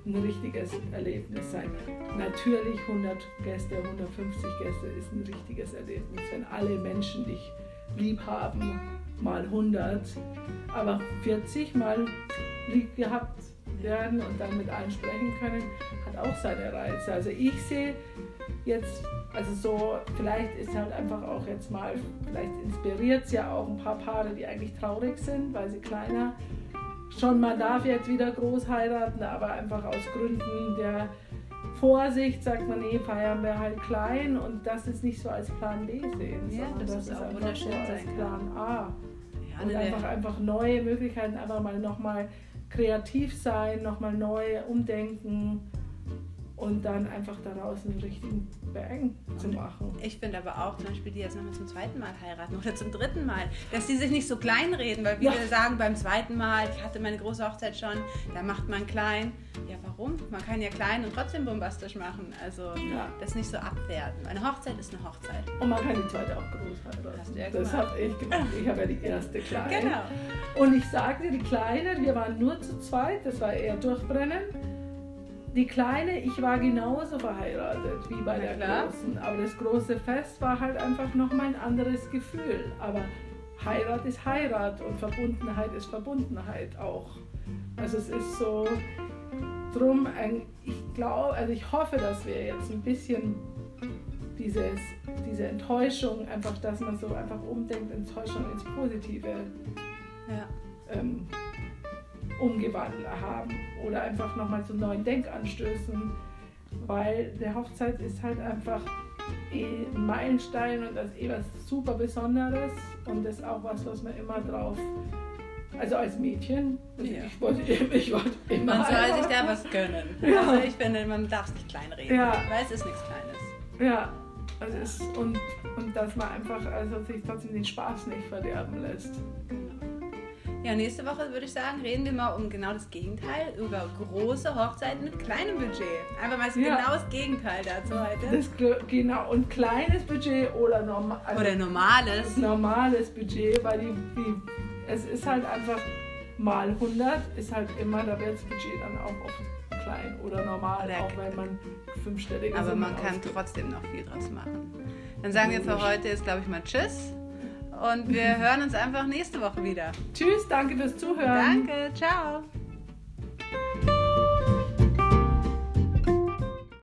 ein 0.06 0.14
richtiges 0.22 0.70
Erlebnis 0.92 1.50
sein. 1.52 1.70
Natürlich 2.16 2.80
100 2.88 3.16
Gäste, 3.42 3.76
150 3.76 4.42
Gäste 4.62 4.86
ist 4.98 5.12
ein 5.12 5.25
richtiges 5.26 5.75
Erlebnis, 5.75 6.20
wenn 6.30 6.44
alle 6.44 6.78
Menschen 6.78 7.26
dich 7.26 7.50
lieb 7.96 8.20
haben, 8.25 8.80
mal 9.20 9.42
100, 9.42 10.00
aber 10.72 11.00
40 11.22 11.75
mal 11.75 12.06
lieb 12.72 12.94
gehabt 12.96 13.42
werden 13.82 14.20
und 14.20 14.40
dann 14.40 14.56
mit 14.56 14.68
allen 14.68 14.90
sprechen 14.90 15.32
können, 15.38 15.62
hat 16.06 16.16
auch 16.26 16.36
seine 16.42 16.72
Reize. 16.72 17.12
Also 17.12 17.30
ich 17.30 17.60
sehe 17.62 17.94
jetzt, 18.64 19.04
also 19.34 19.54
so, 19.54 19.98
vielleicht 20.16 20.56
ist 20.58 20.75
halt 20.75 20.92
einfach 20.92 21.22
auch 21.22 21.46
jetzt 21.46 21.70
mal, 21.70 21.94
vielleicht 22.26 22.50
inspiriert 22.64 23.25
es 23.26 23.32
ja 23.32 23.52
auch 23.52 23.68
ein 23.68 23.78
paar 23.78 23.98
Paare, 23.98 24.30
die 24.30 24.46
eigentlich 24.46 24.72
traurig 24.75 25.18
sind, 25.18 25.52
weil 25.52 25.68
sie 25.70 25.78
kleiner 25.78 26.34
schon 27.20 27.40
man 27.40 27.58
darf 27.58 27.85
jetzt 27.85 28.08
wieder 28.08 28.30
groß 28.30 28.68
heiraten, 28.68 29.23
aber 29.23 29.52
einfach 29.52 29.85
aus 29.85 29.96
Gründen 30.12 30.76
der 30.78 31.08
Vorsicht 31.80 32.42
sagt 32.42 32.66
man, 32.68 32.80
nee, 32.80 32.99
feiern 32.99 33.42
wir 33.42 33.58
halt 33.58 33.80
klein 33.82 34.37
und 34.38 34.66
das 34.66 34.87
ist 34.87 35.04
nicht 35.04 35.20
so 35.20 35.28
als 35.28 35.50
Plan 35.50 35.87
B 35.87 36.00
sehen, 36.16 36.49
Ja, 36.50 36.66
sondern 36.68 36.78
das 36.80 36.90
das, 36.94 36.96
ist 37.06 37.11
ist 37.11 37.16
auch 37.16 37.20
einfach 37.23 37.35
wunderschön 37.40 37.73
so 37.73 37.92
als. 37.92 38.04
Plan 38.16 38.56
A. 38.56 38.92
Ja, 39.50 39.62
Und 39.62 39.70
eine 39.70 39.78
einfach, 39.78 40.00
der- 40.00 40.08
einfach 40.11 40.38
neue 40.38 40.82
Möglichkeiten, 40.82 41.37
einfach 41.37 41.61
mal 41.61 41.78
nochmal 41.78 42.28
kreativ 42.70 43.35
sein, 43.37 43.82
nochmal 43.82 44.14
neu 44.14 44.42
umdenken 44.68 45.61
und 46.56 46.82
dann 46.82 47.06
einfach 47.08 47.36
daraus 47.44 47.84
einen 47.84 48.00
richtigen 48.00 48.48
Bang 48.72 49.14
zu 49.37 49.48
machen. 49.48 49.92
Ich 50.02 50.18
finde 50.18 50.38
aber 50.38 50.57
auch 50.66 50.76
zum 50.78 50.87
Beispiel, 50.87 51.12
die 51.12 51.20
jetzt 51.20 51.37
nochmal 51.37 51.52
zum 51.52 51.66
zweiten 51.66 51.98
Mal 51.98 52.11
heiraten 52.24 52.57
oder 52.57 52.74
zum 52.74 52.90
dritten 52.90 53.26
Mal, 53.26 53.44
dass 53.72 53.87
die 53.87 53.96
sich 53.96 54.11
nicht 54.11 54.26
so 54.26 54.37
klein 54.38 54.72
reden, 54.72 55.04
weil 55.04 55.16
viele 55.18 55.35
Ja. 55.35 55.46
sagen 55.48 55.76
beim 55.76 55.94
zweiten 55.94 56.37
Mal, 56.37 56.66
ich 56.74 56.83
hatte 56.83 56.98
meine 56.98 57.18
große 57.18 57.46
Hochzeit 57.46 57.76
schon, 57.76 57.92
da 58.35 58.42
macht 58.42 58.68
man 58.68 58.87
klein. 58.87 59.33
Ja, 59.68 59.76
warum? 59.85 60.16
Man 60.31 60.40
kann 60.44 60.62
ja 60.62 60.68
klein 60.70 61.04
und 61.04 61.14
trotzdem 61.14 61.44
bombastisch 61.44 61.94
machen. 61.94 62.33
Also 62.42 62.62
Ja. 62.90 63.09
das 63.20 63.35
nicht 63.35 63.48
so 63.50 63.59
abwerten. 63.59 64.26
Eine 64.26 64.40
Hochzeit 64.46 64.78
ist 64.78 64.94
eine 64.94 65.04
Hochzeit. 65.04 65.44
Und 65.61 65.68
man 65.68 65.81
kann 65.83 65.94
die 65.94 66.09
zweite 66.09 66.37
auch 66.37 66.42
groß 66.52 66.78
heiraten. 66.87 67.20
Hast 67.20 67.35
du 67.35 67.38
ja 67.38 67.50
das 67.50 67.72
habe 67.72 68.00
ich 68.00 68.18
gemacht. 68.18 68.46
Ich 68.61 68.66
habe 68.68 68.81
ja 68.81 68.87
die 68.87 69.02
erste 69.02 69.38
klein. 69.40 69.68
Genau. 69.68 70.02
Und 70.59 70.74
ich 70.74 70.85
sagte, 70.87 71.31
die 71.31 71.38
Kleine, 71.38 72.00
wir 72.00 72.14
waren 72.14 72.38
nur 72.38 72.59
zu 72.62 72.78
zweit, 72.81 73.24
das 73.26 73.40
war 73.40 73.52
eher 73.52 73.76
durchbrennen. 73.76 74.42
Die 75.57 75.66
Kleine, 75.66 76.21
ich 76.21 76.40
war 76.42 76.59
genauso 76.59 77.19
verheiratet 77.19 78.11
wie 78.11 78.23
bei 78.23 78.37
Na 78.37 78.45
der 78.45 78.57
klar. 78.57 78.87
Großen. 78.87 79.19
Aber 79.19 79.37
das 79.38 79.57
große 79.57 79.97
Fest 79.97 80.40
war 80.42 80.61
halt 80.61 80.77
einfach 80.77 81.14
nochmal 81.14 81.47
ein 81.47 81.57
anderes 81.57 82.11
Gefühl. 82.11 82.73
Aber 82.79 83.01
Heirat 83.64 84.05
ist 84.05 84.23
Heirat 84.25 84.83
und 84.83 84.99
Verbundenheit 84.99 85.73
ist 85.73 85.87
Verbundenheit 85.87 86.79
auch. 86.79 87.16
Also 87.77 87.97
es 87.97 88.11
ist 88.11 88.38
so 88.38 88.69
drum, 89.73 90.07
ein, 90.07 90.42
ich 90.64 90.83
glaube, 90.95 91.33
also 91.35 91.53
ich 91.53 91.73
hoffe, 91.73 91.97
dass 91.97 92.27
wir 92.27 92.45
jetzt 92.45 92.71
ein 92.71 92.83
bisschen 92.83 93.37
dieses, 94.38 94.79
diese 95.27 95.49
Enttäuschung, 95.49 96.29
einfach, 96.29 96.59
dass 96.59 96.81
man 96.81 96.99
so 96.99 97.14
einfach 97.14 97.42
umdenkt, 97.42 97.92
Enttäuschung 97.92 98.45
ins 98.53 98.64
Positive 98.64 99.29
Ja. 100.29 100.47
ähm, 100.90 101.27
umgewandelt 102.40 103.07
haben 103.20 103.51
oder 103.87 104.03
einfach 104.03 104.35
nochmal 104.37 104.64
zu 104.64 104.75
neuen 104.75 105.05
Denkanstößen, 105.05 106.11
weil 106.87 107.33
der 107.40 107.55
Hochzeit 107.55 108.01
ist 108.01 108.22
halt 108.22 108.38
einfach 108.40 108.81
eh 109.53 109.64
ein 109.94 110.07
Meilenstein 110.07 110.87
und 110.87 110.94
das 110.96 111.07
ist 111.07 111.20
eh 111.22 111.29
was 111.31 111.68
super 111.68 111.94
Besonderes 111.94 112.72
und 113.07 113.25
das 113.25 113.37
ist 113.37 113.44
auch 113.44 113.62
was, 113.64 113.85
was 113.87 114.03
man 114.03 114.16
immer 114.16 114.40
drauf, 114.40 114.77
also 115.79 115.96
als 115.96 116.18
Mädchen, 116.18 116.79
also 116.99 117.11
Ja. 117.11 117.25
ich, 117.27 117.40
wollte, 117.40 117.61
ich 117.94 118.12
wollte 118.12 118.31
immer 118.49 118.77
Man 118.77 118.85
soll 118.87 119.22
sich 119.22 119.27
da 119.27 119.46
was 119.46 119.64
gönnen. 119.70 120.05
Ja. 120.22 120.40
Also 120.40 120.62
ich 120.66 120.75
finde, 120.75 121.05
man 121.07 121.29
darf 121.29 121.46
es 121.49 121.55
nicht 121.55 121.68
kleinreden, 121.68 122.16
Ja. 122.16 122.33
weil 122.49 122.64
es 122.64 122.70
ist 122.70 122.85
nichts 122.85 123.03
Kleines. 123.05 123.42
Ja, 123.92 124.12
also 124.61 124.79
ist, 124.79 125.03
und, 125.18 125.38
und 125.77 125.94
dass 125.94 126.16
man 126.16 126.29
einfach 126.31 126.64
also 126.72 127.03
sich 127.03 127.22
trotzdem 127.27 127.53
den 127.53 127.64
Spaß 127.64 128.07
nicht 128.07 128.27
verderben 128.29 128.81
lässt. 128.81 129.14
Ja, 130.66 130.74
nächste 130.74 131.07
Woche 131.07 131.31
würde 131.33 131.44
ich 131.46 131.52
sagen, 131.52 131.81
reden 131.83 132.05
wir 132.05 132.12
mal 132.12 132.31
um 132.33 132.50
genau 132.50 132.72
das 132.72 132.90
Gegenteil, 132.90 133.55
über 133.57 133.88
große 133.98 134.52
Hochzeiten 134.52 135.05
mit 135.05 135.16
kleinem 135.20 135.59
Budget. 135.59 135.83
Einfach 136.20 136.37
mal 136.38 136.46
das 136.48 136.57
Ja. 136.57 136.76
genau 136.76 136.90
das 136.94 137.09
Gegenteil 137.09 137.62
dazu 137.64 137.94
heute. 138.00 138.37
Das, 138.37 138.57
ge- 138.57 138.76
genau, 138.88 139.31
und 139.31 139.48
kleines 139.48 140.02
Budget 140.02 140.52
oder 140.57 140.83
normal. 140.83 141.20
Also 141.24 141.40
Oder 141.40 141.55
normales. 141.55 142.37
normales 142.37 143.11
Budget, 143.11 143.62
weil 143.62 143.79
die, 143.79 143.94
die, 144.16 144.35
es 144.88 145.05
ist 145.05 145.24
halt 145.24 145.44
einfach 145.44 145.79
mal 146.37 146.70
100, 146.70 147.22
ist 147.38 147.55
halt 147.55 147.68
immer, 147.81 148.02
da 148.02 148.18
wird 148.18 148.35
das 148.35 148.42
Budget 148.42 148.81
dann 148.83 148.98
auch 148.98 149.24
oft 149.24 149.85
klein 149.85 150.18
oder 150.24 150.44
normal, 150.44 150.85
Oder- 150.87 151.00
auch 151.00 151.16
wenn 151.16 151.37
man 151.37 151.59
fünfstellige 152.02 152.57
Aber 152.59 152.70
Summen 152.70 152.81
man 152.81 152.96
kann 152.96 153.14
ausgibt. 153.16 153.31
trotzdem 153.33 153.68
noch 153.68 153.83
viel 153.92 154.05
draus 154.05 154.29
machen. 154.31 154.74
Dann 155.22 155.31
sagen 155.31 155.52
wir 155.52 155.61
für 155.62 155.81
heute 155.81 156.09
jetzt, 156.09 156.24
glaube 156.24 156.40
ich, 156.40 156.48
mal 156.48 156.62
Tschüss. 156.64 157.12
Und 157.80 158.08
wir 158.08 158.38
hören 158.38 158.62
uns 158.62 158.74
einfach 158.74 159.06
nächste 159.06 159.40
Woche 159.40 159.62
wieder. 159.62 159.92
Tschüss, 160.14 160.48
danke 160.48 160.76
fürs 160.76 160.96
Zuhören. 160.96 161.66
Danke, 161.66 161.90
ciao. 161.94 162.42